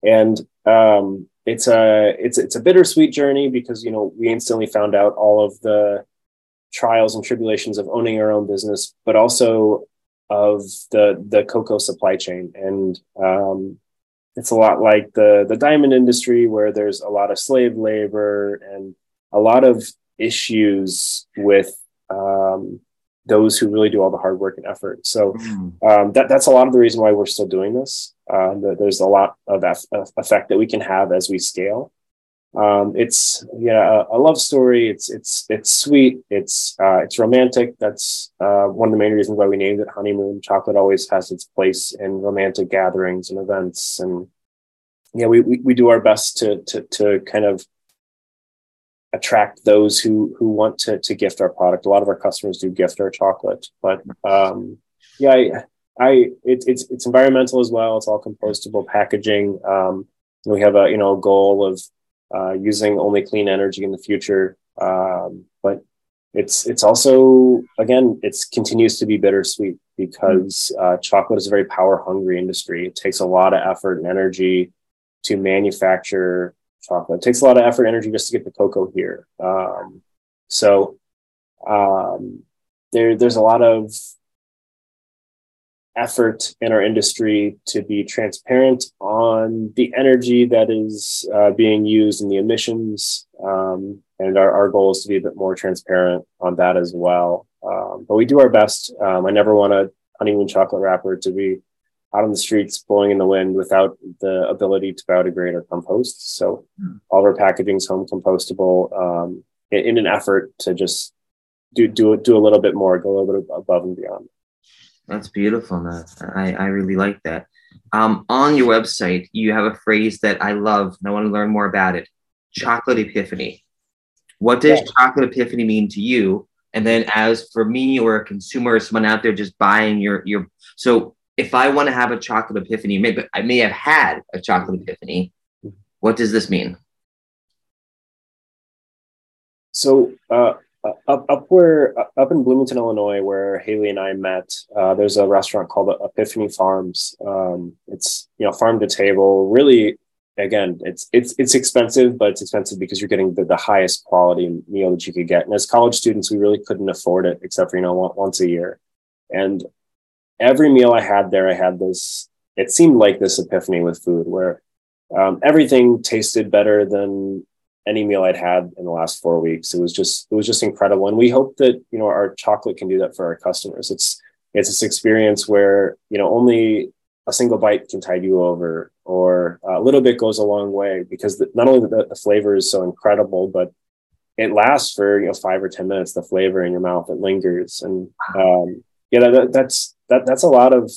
And 0.02 0.40
um, 0.66 1.28
it's 1.46 1.68
a 1.68 2.16
it's 2.20 2.38
it's 2.38 2.56
a 2.56 2.62
bittersweet 2.62 3.12
journey 3.12 3.50
because 3.50 3.84
you 3.84 3.92
know 3.92 4.14
we 4.18 4.30
instantly 4.30 4.66
found 4.66 4.96
out 4.96 5.14
all 5.16 5.44
of 5.46 5.60
the 5.62 6.06
trials 6.74 7.16
and 7.16 7.24
tribulations 7.24 7.78
of 7.78 7.88
owning 7.90 8.20
our 8.20 8.32
own 8.32 8.48
business, 8.48 8.94
but 9.06 9.16
also 9.16 9.84
of 10.30 10.62
the 10.92 11.24
the 11.30 11.44
cocoa 11.44 11.78
supply 11.78 12.16
chain. 12.16 12.54
And 12.56 13.00
um, 13.22 13.80
it's 14.36 14.52
a 14.52 14.56
lot 14.56 14.82
like 14.82 15.14
the 15.14 15.46
the 15.48 15.58
diamond 15.58 15.94
industry, 15.94 16.48
where 16.48 16.72
there's 16.72 17.02
a 17.02 17.10
lot 17.10 17.32
of 17.32 17.40
slave 17.40 17.76
labor 17.76 18.56
and 18.56 18.96
a 19.32 19.40
lot 19.40 19.64
of 19.64 19.84
issues 20.18 21.28
with 21.38 21.76
um, 22.10 22.80
those 23.26 23.58
who 23.58 23.70
really 23.70 23.90
do 23.90 24.02
all 24.02 24.12
the 24.12 24.18
hard 24.18 24.40
work 24.40 24.58
and 24.58 24.66
effort. 24.66 25.06
So 25.06 25.34
mm. 25.34 25.74
um, 25.84 26.12
that 26.14 26.28
that's 26.30 26.48
a 26.48 26.52
lot 26.52 26.68
of 26.68 26.74
the 26.74 26.80
reason 26.80 27.02
why 27.02 27.12
we're 27.12 27.26
still 27.26 27.48
doing 27.48 27.74
this. 27.74 28.14
Uh, 28.32 28.56
there's 28.78 29.00
a 29.00 29.08
lot 29.08 29.36
of 29.48 29.64
effect 30.18 30.50
that 30.50 30.58
we 30.58 30.68
can 30.68 30.82
have 30.82 31.12
as 31.12 31.30
we 31.30 31.40
scale 31.40 31.92
um, 32.56 32.94
it's 32.96 33.44
yeah 33.58 34.04
a, 34.12 34.16
a, 34.16 34.20
love 34.20 34.40
story 34.40 34.88
it's 34.88 35.10
it's 35.10 35.46
it's 35.50 35.72
sweet 35.72 36.20
it's 36.30 36.76
uh, 36.80 36.98
it's 36.98 37.18
romantic 37.18 37.78
that's 37.80 38.32
uh, 38.40 38.66
one 38.66 38.90
of 38.90 38.94
the 38.94 38.98
main 38.98 39.14
reasons 39.14 39.38
why 39.38 39.48
we 39.48 39.58
named 39.58 39.80
it 39.80 39.88
honeymoon 39.94 40.40
chocolate 40.42 40.76
always 40.76 41.10
has 41.10 41.32
its 41.32 41.46
place 41.46 41.94
in 42.00 42.22
romantic 42.22 42.70
gatherings 42.70 43.32
and 43.32 43.40
events 43.40 44.00
and 44.00 44.28
yeah 45.16 45.26
we, 45.26 45.42
we, 45.42 45.60
we 45.64 45.74
do 45.74 45.90
our 45.90 46.00
best 46.00 46.38
to 46.38 46.62
to 46.64 46.82
to 46.84 47.20
kind 47.22 47.46
of 47.46 47.66
attract 49.14 49.64
those 49.64 50.00
who 50.00 50.36
who 50.38 50.50
want 50.50 50.78
to 50.80 51.00
to 51.00 51.16
gift 51.16 51.40
our 51.40 51.50
product 51.50 51.86
a 51.86 51.90
lot 51.90 52.02
of 52.02 52.08
our 52.08 52.16
customers 52.16 52.58
do 52.58 52.70
gift 52.70 53.00
our 53.00 53.10
chocolate 53.10 53.68
but 53.82 54.02
um, 54.24 54.78
yeah 55.20 55.34
I, 55.34 55.52
I 56.00 56.12
it, 56.44 56.64
it's 56.68 56.90
it's 56.90 57.06
environmental 57.06 57.60
as 57.60 57.72
well 57.72 57.98
it's 57.98 58.08
all 58.08 58.22
compostable 58.22 58.86
packaging 58.86 59.60
um, 59.68 60.08
we 60.46 60.62
have 60.62 60.76
a 60.76 60.90
you 60.90 60.98
know 60.98 61.16
goal 61.16 61.66
of 61.66 61.82
uh, 62.34 62.54
using 62.54 63.00
only 63.00 63.22
clean 63.22 63.48
energy 63.48 63.84
in 63.84 63.92
the 63.92 63.98
future. 63.98 64.58
Um, 64.82 65.46
but 65.62 65.84
it's 66.34 66.66
it's 66.66 66.84
also 66.84 67.62
again 67.78 68.20
it 68.24 68.36
continues 68.52 68.98
to 69.00 69.06
be 69.06 69.18
bittersweet 69.18 69.78
because 69.98 70.76
uh, 70.80 70.98
chocolate 70.98 71.38
is 71.38 71.48
a 71.48 71.52
very 71.52 71.66
power 71.66 72.04
hungry 72.04 72.40
industry. 72.40 72.88
It 72.88 72.96
takes 72.96 73.20
a 73.20 73.26
lot 73.26 73.54
of 73.54 73.62
effort 73.64 74.00
and 74.00 74.08
energy 74.08 74.72
to 75.24 75.38
manufacture 75.38 76.56
chocolate. 76.84 77.22
It 77.22 77.24
takes 77.24 77.42
a 77.42 77.46
lot 77.46 77.58
of 77.58 77.64
effort 77.64 77.86
and 77.86 77.96
energy 77.96 78.12
just 78.12 78.28
to 78.28 78.38
get 78.38 78.46
the 78.46 78.52
cocoa 78.52 78.92
here. 78.94 79.28
Um, 79.40 80.02
so 80.48 80.98
um, 81.68 82.44
there 82.92 83.16
there's 83.16 83.38
a 83.38 83.42
lot 83.42 83.62
of 83.62 83.92
effort 85.96 86.56
in 86.60 86.72
our 86.72 86.82
industry 86.82 87.58
to 87.68 87.84
be 87.84 88.04
transparent 88.04 88.86
on 89.00 89.72
the 89.76 89.94
energy 89.96 90.46
that 90.46 90.70
is 90.70 91.30
uh, 91.34 91.52
being 91.52 91.86
used 91.86 92.22
and 92.22 92.32
the 92.32 92.38
emissions. 92.38 93.28
Um, 93.44 94.02
and 94.20 94.38
our, 94.38 94.52
our 94.52 94.70
goal 94.70 94.92
is 94.92 95.04
to 95.04 95.10
be 95.10 95.18
a 95.18 95.22
bit 95.22 95.36
more 95.36 95.56
transparent 95.56 96.26
on 96.40 96.56
that 96.56 96.78
as 96.78 96.94
well. 96.96 97.48
Um, 97.64 98.06
but 98.08 98.16
we 98.16 98.26
do 98.26 98.40
our 98.40 98.50
best. 98.50 98.94
Um, 99.00 99.26
I 99.26 99.32
never 99.32 99.56
want 99.56 99.74
a 99.74 99.92
honeymoon 100.20 100.48
chocolate 100.48 100.82
wrapper 100.82 101.18
to 101.18 101.32
be 101.32 101.60
out 102.16 102.24
on 102.24 102.32
the 102.32 102.38
streets 102.38 102.78
blowing 102.80 103.12
in 103.12 103.18
the 103.18 103.26
wind 103.26 103.56
without 103.56 103.98
the 104.22 104.48
ability 104.48 104.94
to 104.94 105.04
biodegrade 105.06 105.54
or 105.54 105.64
compost. 105.64 106.36
So 106.38 106.66
mm. 106.82 107.00
all 107.10 107.20
of 107.20 107.26
our 107.26 107.36
packaging 107.36 107.78
is 107.78 107.88
home 107.88 108.06
compostable 108.06 108.92
um, 108.98 109.44
in, 109.72 109.80
in, 109.86 109.98
an 109.98 110.08
effort 110.08 110.54
to 110.60 110.74
just 110.74 111.14
do, 111.74 111.88
do, 111.88 112.16
do 112.18 112.38
a 112.38 112.44
little 112.44 112.62
bit 112.62 112.76
more, 112.76 113.00
go 113.00 113.10
a 113.10 113.18
little 113.20 113.42
bit 113.42 113.50
above 113.56 113.84
and 113.84 113.96
beyond. 113.96 114.30
That's 115.08 115.28
beautiful, 115.28 115.80
man. 115.80 116.06
I, 116.36 116.54
I 116.54 116.66
really 116.68 116.96
like 116.96 117.22
that. 117.24 117.48
Um, 117.92 118.26
on 118.30 118.56
your 118.56 118.68
website, 118.68 119.28
you 119.34 119.52
have 119.52 119.66
a 119.66 119.76
phrase 119.76 120.20
that 120.20 120.42
I 120.42 120.54
love 120.54 120.96
and 121.00 121.10
I 121.10 121.12
want 121.12 121.26
to 121.26 121.32
learn 121.32 121.50
more 121.50 121.66
about 121.66 121.96
it 121.96 122.08
chocolate 122.52 123.00
epiphany. 123.00 123.64
What 124.40 124.62
does 124.62 124.80
yeah. 124.80 124.86
chocolate 124.98 125.32
epiphany 125.32 125.64
mean 125.64 125.90
to 125.90 126.02
you? 126.02 126.48
And 126.74 126.86
then, 126.86 127.06
as 127.14 127.50
for 127.52 127.66
me 127.66 128.00
or 128.00 128.16
a 128.16 128.26
consumer 128.26 128.76
or 128.76 128.80
someone 128.80 129.06
out 129.06 129.22
there 129.22 129.34
just 129.34 129.58
buying 129.58 130.00
your, 130.00 130.24
your, 130.26 130.48
so 130.76 131.16
if 131.38 131.54
I 131.54 131.70
want 131.70 131.88
to 131.88 131.94
have 131.94 132.12
a 132.12 132.20
chocolate 132.20 132.64
epiphany, 132.64 132.98
maybe 132.98 133.26
I 133.34 133.42
may 133.42 133.58
have 133.58 133.72
had 133.72 134.22
a 134.34 134.42
chocolate 134.42 134.82
epiphany. 134.82 135.32
What 136.00 136.18
does 136.18 136.32
this 136.32 136.50
mean? 136.50 136.78
So, 139.72 140.14
uh, 140.30 140.54
up 141.08 141.26
up 141.30 141.46
where 141.48 141.98
up 141.98 142.32
in 142.32 142.44
Bloomington, 142.44 142.78
Illinois, 142.78 143.22
where 143.22 143.60
Haley 143.60 143.90
and 143.90 144.00
I 144.00 144.14
met, 144.14 144.54
uh, 144.76 144.94
there's 144.94 145.18
a 145.18 145.26
restaurant 145.26 145.70
called 145.70 145.96
Epiphany 146.04 146.50
Farms. 146.50 147.16
Um, 147.26 147.78
it's 147.88 148.28
you 148.38 148.46
know 148.46 148.52
farm 148.52 148.80
to 148.82 148.88
table, 148.88 149.50
really 149.50 149.98
again, 150.38 150.80
it's 150.84 151.08
it's 151.14 151.36
it's 151.38 151.56
expensive, 151.56 152.18
but 152.18 152.32
it's 152.32 152.42
expensive 152.42 152.80
because 152.80 153.00
you're 153.02 153.08
getting 153.08 153.34
the, 153.34 153.46
the 153.46 153.56
highest 153.56 154.04
quality 154.06 154.62
meal 154.68 154.92
that 154.92 155.06
you 155.06 155.14
could 155.14 155.28
get. 155.28 155.46
And 155.46 155.54
as 155.54 155.66
college 155.66 155.96
students, 155.96 156.32
we 156.32 156.38
really 156.38 156.60
couldn't 156.66 156.90
afford 156.90 157.26
it 157.26 157.40
except 157.44 157.72
for 157.72 157.78
you 157.78 157.84
know 157.84 158.14
once 158.16 158.40
a 158.40 158.50
year. 158.50 158.80
And 159.30 159.64
every 160.44 160.70
meal 160.70 160.92
I 160.92 161.02
had 161.02 161.32
there, 161.32 161.50
I 161.50 161.54
had 161.54 161.80
this. 161.80 162.30
It 162.56 162.72
seemed 162.72 162.98
like 162.98 163.20
this 163.20 163.40
epiphany 163.40 163.82
with 163.82 164.04
food, 164.04 164.28
where 164.28 164.62
um, 165.18 165.40
everything 165.42 166.04
tasted 166.04 166.52
better 166.52 166.86
than 166.86 167.46
any 167.88 168.06
meal 168.06 168.24
I'd 168.24 168.38
had 168.38 168.72
in 168.78 168.86
the 168.86 168.92
last 168.92 169.22
four 169.22 169.40
weeks. 169.40 169.74
It 169.74 169.82
was 169.82 169.94
just 169.94 170.28
it 170.30 170.36
was 170.36 170.46
just 170.46 170.64
incredible, 170.64 171.08
and 171.08 171.18
we 171.18 171.30
hope 171.30 171.58
that 171.58 171.82
you 171.92 172.00
know 172.00 172.06
our 172.06 172.36
chocolate 172.36 172.78
can 172.78 172.88
do 172.88 173.00
that 173.00 173.16
for 173.16 173.26
our 173.26 173.38
customers. 173.38 173.90
It's 173.90 174.22
it's 174.54 174.70
this 174.70 174.84
experience 174.84 175.48
where 175.48 175.98
you 176.10 176.18
know 176.18 176.30
only 176.34 176.92
a 177.26 177.34
single 177.34 177.58
bite 177.58 177.88
can 177.90 178.02
tide 178.02 178.24
you 178.24 178.44
over, 178.44 178.92
or 179.06 179.60
a 179.64 179.82
little 179.82 180.02
bit 180.02 180.18
goes 180.18 180.38
a 180.38 180.44
long 180.44 180.72
way 180.74 181.04
because 181.10 181.38
the, 181.38 181.50
not 181.56 181.68
only 181.68 181.80
the, 181.80 182.06
the 182.10 182.16
flavor 182.16 182.56
is 182.56 182.70
so 182.70 182.84
incredible, 182.84 183.48
but 183.48 183.72
it 184.38 184.52
lasts 184.52 184.94
for 184.94 185.20
you 185.20 185.28
know 185.28 185.34
five 185.34 185.64
or 185.64 185.70
ten 185.70 185.88
minutes. 185.88 186.14
The 186.14 186.22
flavor 186.22 186.64
in 186.64 186.72
your 186.72 186.82
mouth 186.82 187.10
it 187.10 187.20
lingers, 187.20 187.82
and 187.82 188.10
um, 188.36 188.84
yeah, 189.12 189.30
that, 189.30 189.54
that's 189.54 189.96
that 190.14 190.26
that's 190.26 190.44
a 190.44 190.48
lot 190.48 190.74
of 190.74 190.92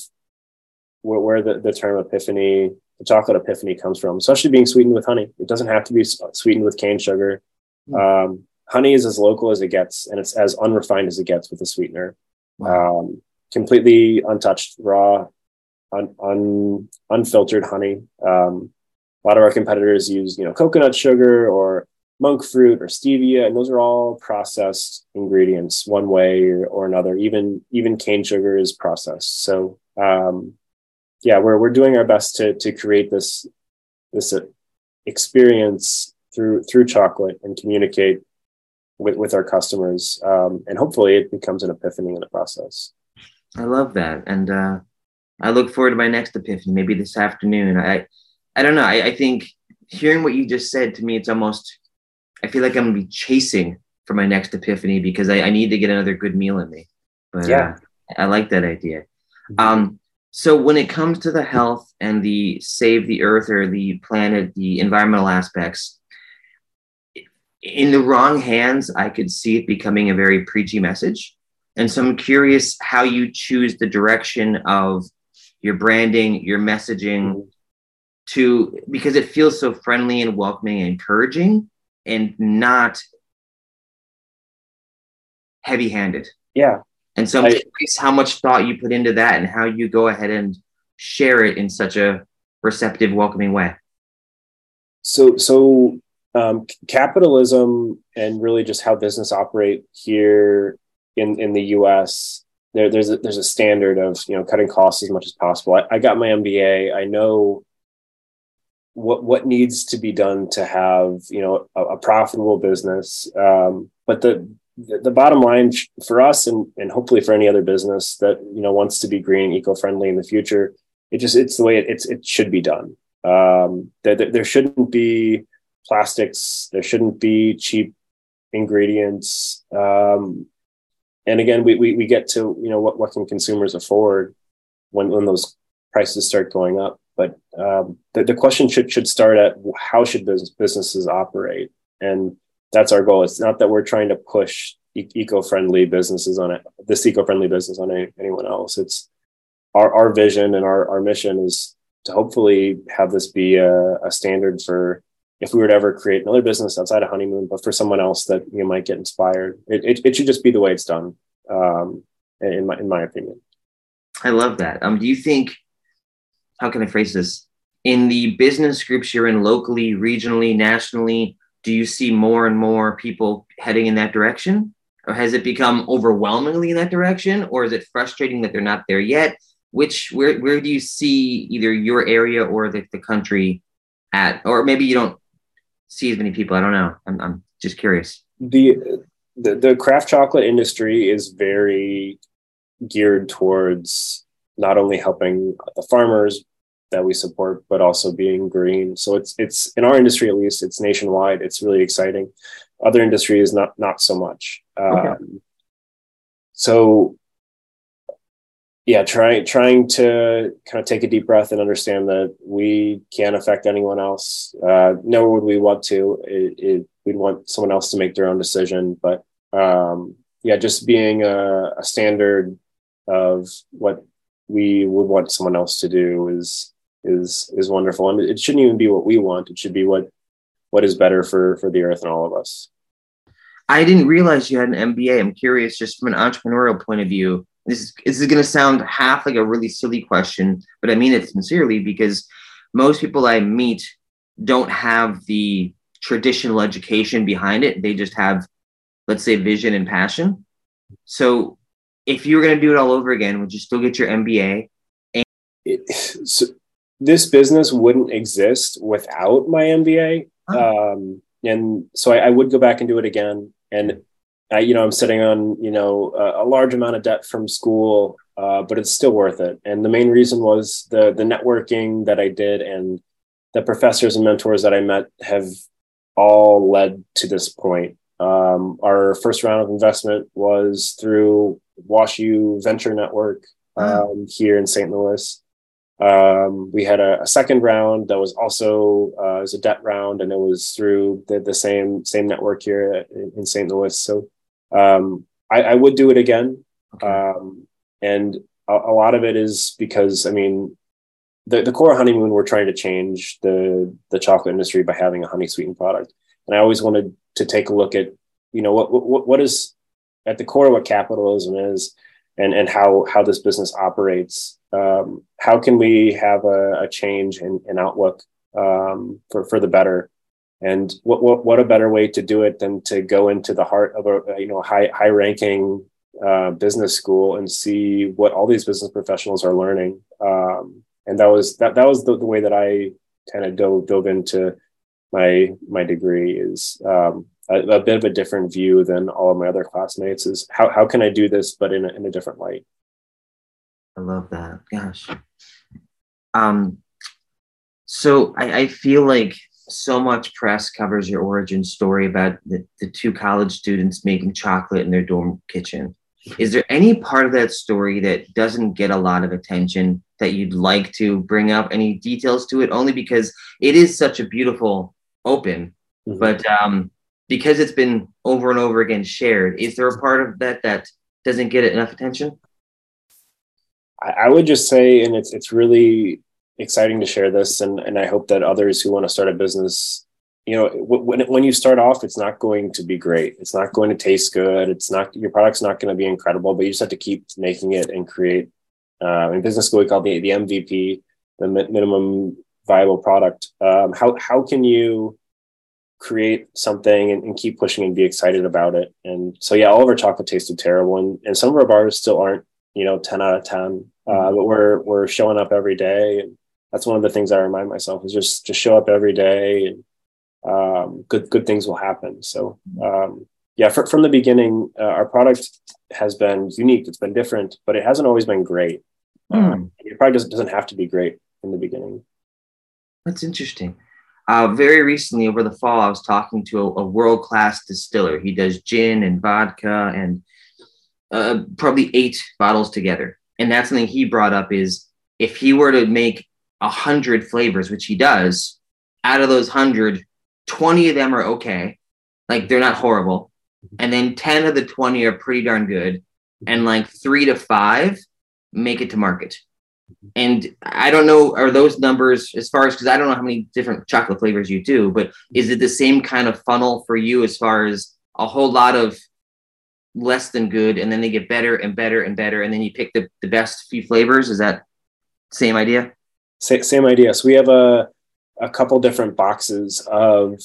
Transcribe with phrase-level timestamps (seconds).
[1.01, 5.05] where, where the, the term epiphany the chocolate epiphany comes from, especially being sweetened with
[5.05, 5.29] honey.
[5.39, 7.41] It doesn't have to be sweetened with cane sugar.
[7.89, 8.25] Mm.
[8.25, 11.51] Um, honey is as local as it gets, and it's as unrefined as it gets
[11.51, 12.15] with a sweetener.
[12.57, 13.01] Wow.
[13.01, 13.21] Um,
[13.53, 15.27] completely untouched, raw,
[15.91, 18.01] un, un, unfiltered honey.
[18.25, 18.71] Um,
[19.23, 21.87] a lot of our competitors use, you know, coconut sugar or
[22.19, 27.15] monk fruit or stevia, and those are all processed ingredients one way or, another.
[27.15, 29.43] Even even cane sugar is processed.
[29.43, 30.53] So um,
[31.21, 33.45] yeah, we're we're doing our best to to create this
[34.13, 34.41] this uh,
[35.05, 38.21] experience through through chocolate and communicate
[38.97, 42.93] with with our customers, um, and hopefully it becomes an epiphany in the process.
[43.55, 44.79] I love that, and uh,
[45.41, 47.77] I look forward to my next epiphany, maybe this afternoon.
[47.77, 48.07] I
[48.55, 48.83] I don't know.
[48.83, 49.49] I, I think
[49.87, 51.79] hearing what you just said to me, it's almost
[52.43, 55.69] I feel like I'm gonna be chasing for my next epiphany because I, I need
[55.69, 56.87] to get another good meal in me.
[57.31, 57.75] But yeah,
[58.09, 59.01] uh, I like that idea.
[59.51, 59.59] Mm-hmm.
[59.59, 59.99] Um,
[60.31, 64.53] so when it comes to the health and the save the earth or the planet,
[64.55, 65.99] the environmental aspects,
[67.61, 71.35] in the wrong hands, I could see it becoming a very preachy message.
[71.75, 75.05] And so I'm curious how you choose the direction of
[75.61, 77.47] your branding, your messaging
[78.27, 81.69] to because it feels so friendly and welcoming and encouraging
[82.07, 83.01] and not
[85.61, 86.27] heavy handed.
[86.53, 86.79] Yeah.
[87.15, 89.89] And so I'm I, curious how much thought you put into that and how you
[89.89, 90.55] go ahead and
[90.95, 92.25] share it in such a
[92.63, 93.75] receptive, welcoming way.
[95.01, 95.99] So, so
[96.35, 100.77] um, capitalism and really just how business operate here
[101.15, 102.43] in in the U.S.
[102.73, 105.73] There, there's a, there's a standard of you know cutting costs as much as possible.
[105.75, 106.93] I, I got my MBA.
[106.95, 107.63] I know
[108.97, 113.31] what what needs to be done to have you know a, a profitable business.
[113.37, 115.71] Um, but the the, bottom line
[116.07, 119.19] for us and, and hopefully for any other business that you know wants to be
[119.19, 120.75] green and eco-friendly in the future
[121.09, 122.97] it just it's the way it, it's it should be done.
[123.23, 125.43] Um, there, there shouldn't be
[125.85, 127.93] plastics there shouldn't be cheap
[128.51, 129.63] ingredients.
[129.75, 130.47] Um,
[131.27, 134.35] and again we, we, we get to you know what, what can consumers afford
[134.89, 135.55] when, when those
[135.93, 140.25] prices start going up but um, the, the question should should start at how should
[140.25, 142.37] business, businesses operate and
[142.71, 143.23] that's our goal.
[143.23, 147.79] It's not that we're trying to push e- eco-friendly businesses on it, this eco-friendly business
[147.79, 148.77] on any, anyone else.
[148.77, 149.09] It's
[149.73, 154.11] our, our vision and our, our mission is to hopefully have this be a, a
[154.11, 155.01] standard for
[155.39, 158.25] if we were to ever create another business outside of honeymoon, but for someone else
[158.25, 161.15] that you might get inspired, it, it, it should just be the way it's done.
[161.49, 162.03] Um,
[162.41, 163.41] in my, in my opinion.
[164.23, 164.83] I love that.
[164.83, 165.55] Um, do you think,
[166.57, 167.47] how can I phrase this?
[167.83, 172.95] In the business groups you're in locally, regionally, nationally, do you see more and more
[172.97, 174.73] people heading in that direction?
[175.07, 177.45] Or has it become overwhelmingly in that direction?
[177.45, 179.37] Or is it frustrating that they're not there yet?
[179.71, 183.61] Which where where do you see either your area or the, the country
[184.11, 184.41] at?
[184.45, 185.17] Or maybe you don't
[185.87, 186.57] see as many people.
[186.57, 186.95] I don't know.
[187.05, 188.23] I'm, I'm just curious.
[188.39, 188.77] The,
[189.35, 192.19] the the craft chocolate industry is very
[192.87, 194.25] geared towards
[194.57, 196.43] not only helping the farmers
[196.91, 198.95] that we support, but also being green.
[198.95, 201.41] So it's it's in our industry at least, it's nationwide.
[201.41, 202.31] It's really exciting.
[202.83, 204.63] Other industries not not so much.
[204.79, 205.09] Okay.
[205.09, 205.41] Um,
[206.53, 207.17] so
[208.85, 213.35] yeah, trying trying to kind of take a deep breath and understand that we can't
[213.35, 214.55] affect anyone else.
[214.65, 216.23] Uh, nor would we want to.
[216.25, 218.97] It, it, we'd want someone else to make their own decision.
[219.01, 222.57] But um, yeah, just being a, a standard
[223.09, 224.05] of what
[224.47, 226.73] we would want someone else to do is
[227.03, 228.09] is is wonderful.
[228.09, 229.49] And it shouldn't even be what we want.
[229.49, 230.09] It should be what
[230.69, 232.69] what is better for for the earth and all of us.
[233.69, 237.09] I didn't realize you had an mba i'm curious just from an entrepreneurial point of
[237.09, 240.89] view this is, this is going to sound half like a really silly question but
[240.89, 242.25] i mean it sincerely because
[242.73, 243.83] most people i meet
[244.41, 247.81] don't have the traditional education behind it.
[247.81, 248.47] They just have
[249.07, 250.45] let's say vision and passion.
[251.05, 251.57] So
[252.07, 254.07] if you were going to do it all over again would you still get your
[254.07, 254.67] mba
[255.67, 255.87] it,
[256.27, 256.47] so
[256.99, 260.29] this business wouldn't exist without my MBA.
[260.49, 260.93] Oh.
[260.93, 263.53] Um, and so I, I, would go back and do it again.
[263.71, 264.01] And
[264.51, 267.47] I, you know, I'm sitting on, you know, a, a large amount of debt from
[267.47, 269.59] school, uh, but it's still worth it.
[269.63, 273.01] And the main reason was the the networking that I did and
[273.53, 275.45] the professors and mentors that I met have
[276.15, 277.97] all led to this point.
[278.19, 283.43] Um, our first round of investment was through WashU Venture Network
[283.77, 284.89] um, here in St.
[284.91, 285.41] Louis.
[285.99, 289.79] Um, we had a, a, second round that was also uh, it was a debt
[289.81, 293.71] round, and it was through the, the same same network here in, in St.
[293.71, 293.97] Louis.
[293.97, 294.29] So
[294.71, 297.07] um, I, I, would do it again, okay.
[297.07, 297.67] um,
[297.99, 298.37] and
[298.69, 300.77] a, a, lot of it is because I mean
[301.47, 305.27] the the core honeymoon we're trying to change the the chocolate industry by having a
[305.27, 306.13] honey sweetened product,
[306.47, 308.13] and I always wanted to take a look at
[308.51, 309.73] you know what what, what is
[310.27, 311.95] at the core of what capitalism is
[312.37, 314.59] and and how how this business operates.
[314.73, 318.21] Um, how can we have a, a change in, in outlook
[318.55, 320.09] um, for for the better?
[320.61, 323.63] And what, what what a better way to do it than to go into the
[323.63, 325.85] heart of a you know high high ranking
[326.25, 330.01] uh, business school and see what all these business professionals are learning.
[330.19, 332.91] Um, and that was that that was the, the way that I
[333.31, 334.57] kind of dove dove into
[335.11, 339.37] my my degree is um, a, a, bit of a different view than all of
[339.37, 342.11] my other classmates is how, how can I do this, but in a, in a
[342.11, 342.65] different light.
[343.97, 344.59] I love that.
[344.71, 345.09] Gosh.
[346.33, 346.79] Um,
[347.85, 349.35] so I, I feel like
[349.69, 354.85] so much press covers your origin story about the, the two college students making chocolate
[354.85, 355.95] in their dorm kitchen.
[356.37, 360.33] Is there any part of that story that doesn't get a lot of attention that
[360.33, 361.69] you'd like to bring up?
[361.71, 362.71] Any details to it?
[362.71, 365.73] Only because it is such a beautiful open,
[366.07, 366.19] mm-hmm.
[366.19, 366.91] but um,
[367.27, 370.89] because it's been over and over again shared, is there a part of that that
[371.25, 372.39] doesn't get enough attention?
[374.01, 376.21] I, would just say, and it's it's really
[376.59, 379.33] exciting to share this, and and I hope that others who want to start a
[379.33, 380.05] business,
[380.45, 383.37] you know, when when you start off, it's not going to be great.
[383.39, 384.69] It's not going to taste good.
[384.69, 387.25] It's not your product's not going to be incredible, but you just have to keep
[387.37, 388.49] making it and create.
[389.01, 391.01] Uh, in business school, we call the the MVP,
[391.39, 393.47] the minimum viable product.
[393.59, 395.17] Um, how how can you
[395.99, 398.93] create something and, and, keep pushing and be excited about it.
[399.03, 401.97] And so, yeah, all of our chocolate tasted terrible, and, and some of our bars
[401.97, 404.35] still aren't, you know, ten out of 10 uh, mm-hmm.
[404.35, 406.37] but we're we're showing up every day, and
[406.71, 409.65] that's one of the things I remind myself is just just show up every day,
[409.65, 409.83] and
[410.49, 412.23] um, good good things will happen.
[412.23, 415.49] So, um, yeah, for, from the beginning, uh, our product
[415.91, 416.87] has been unique.
[416.87, 418.81] It's been different, but it hasn't always been great.
[419.31, 419.53] Mm.
[419.53, 422.03] Um, it probably doesn't doesn't have to be great in the beginning.
[423.05, 423.75] That's interesting.
[424.27, 428.19] Uh, very recently, over the fall, I was talking to a, a world class distiller.
[428.19, 430.21] He does gin and vodka and
[431.11, 433.17] uh, probably eight bottles together.
[433.39, 434.85] And that's something he brought up is
[435.19, 436.27] if he were to make
[436.59, 438.59] a hundred flavors, which he does,
[439.03, 440.03] out of those hundred,
[440.47, 441.77] 20 of them are okay.
[442.27, 443.31] Like they're not horrible.
[443.79, 446.03] And then 10 of the 20 are pretty darn good.
[446.45, 447.97] And like three to five
[448.51, 449.37] make it to market.
[450.15, 453.21] And I don't know, are those numbers as far as because I don't know how
[453.21, 456.95] many different chocolate flavors you do, but is it the same kind of funnel for
[456.95, 458.97] you as far as a whole lot of
[459.95, 462.71] less than good and then they get better and better and better and then you
[462.71, 464.29] pick the, the best few flavors?
[464.29, 464.63] Is that
[465.31, 465.93] same idea?
[466.39, 467.13] Same, same idea.
[467.13, 467.89] So we have a,
[468.41, 470.39] a couple different boxes of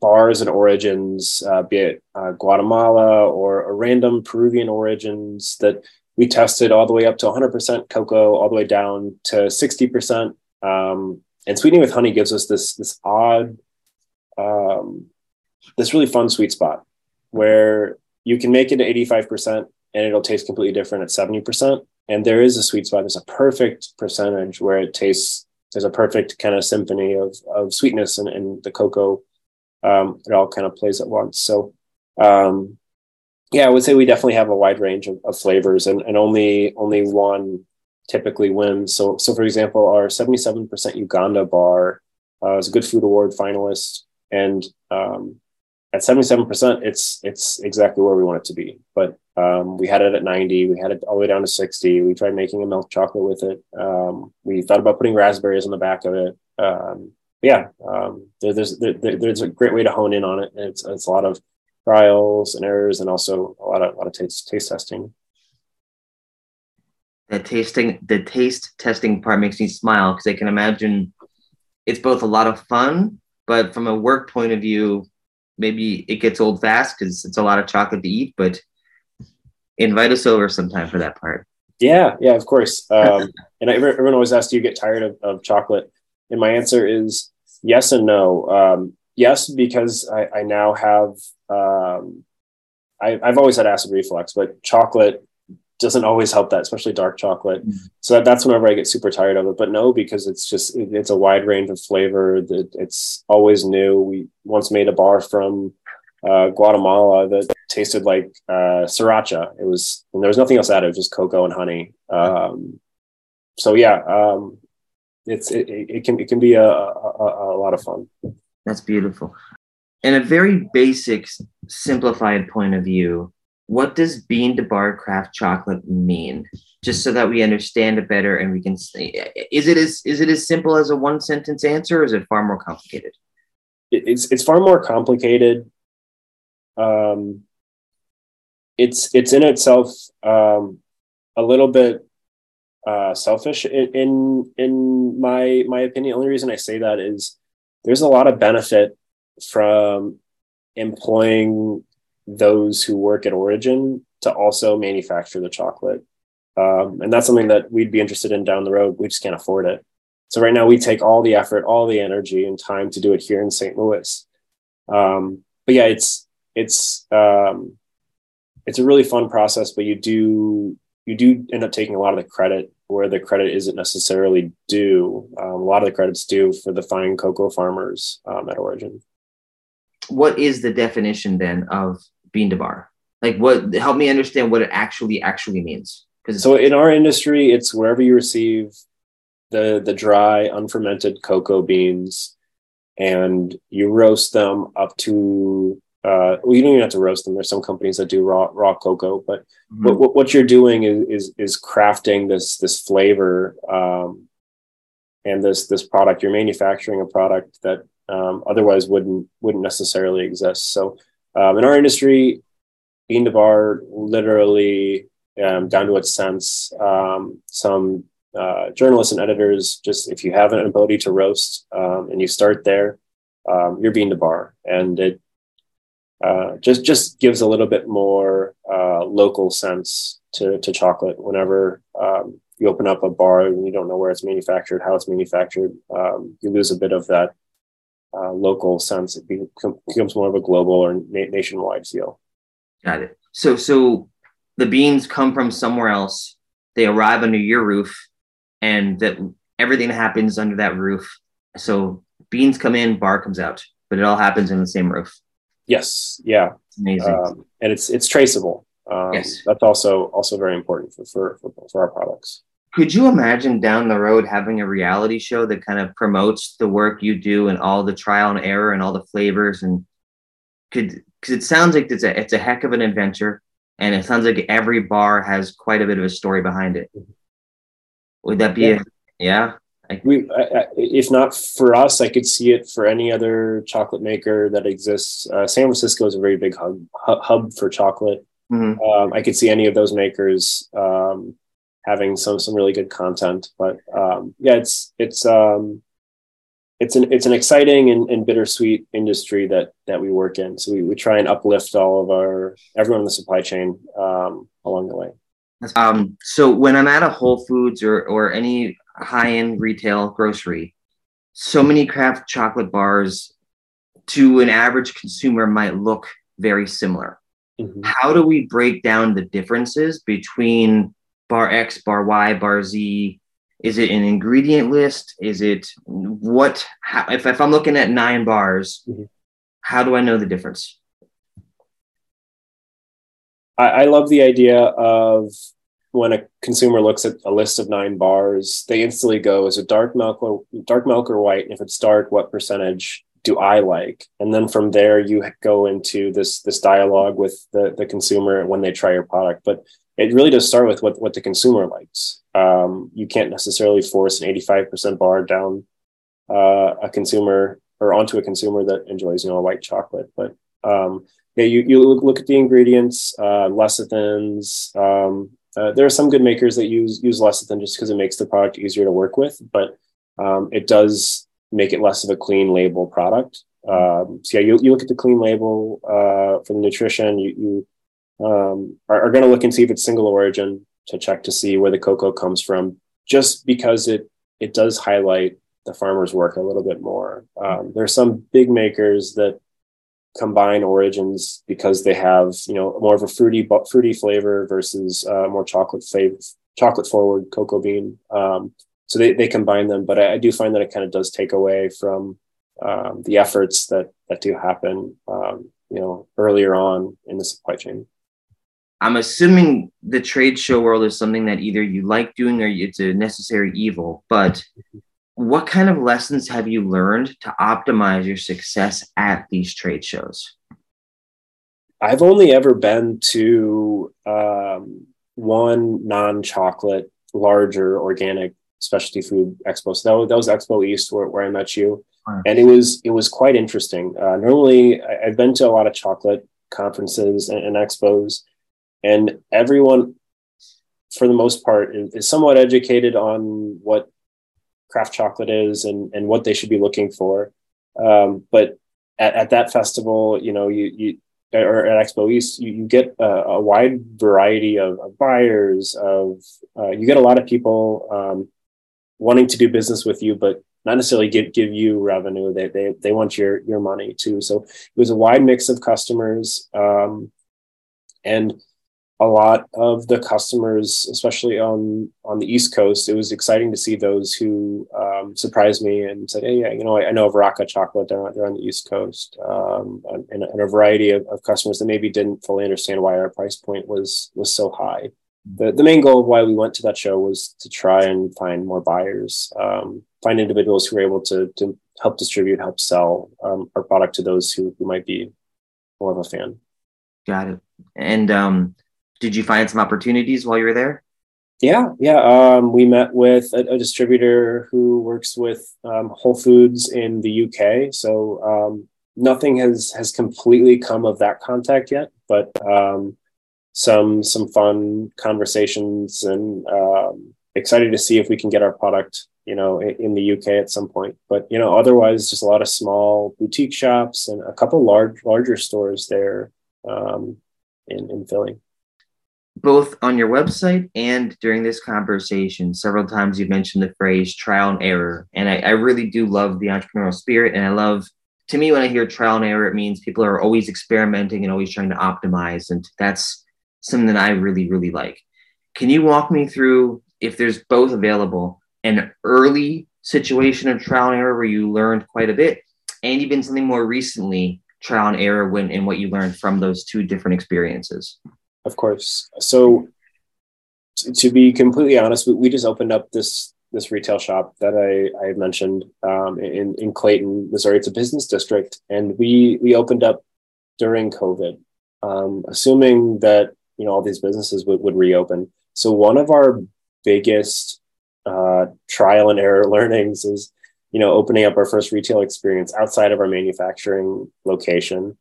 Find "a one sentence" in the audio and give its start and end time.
130.90-131.64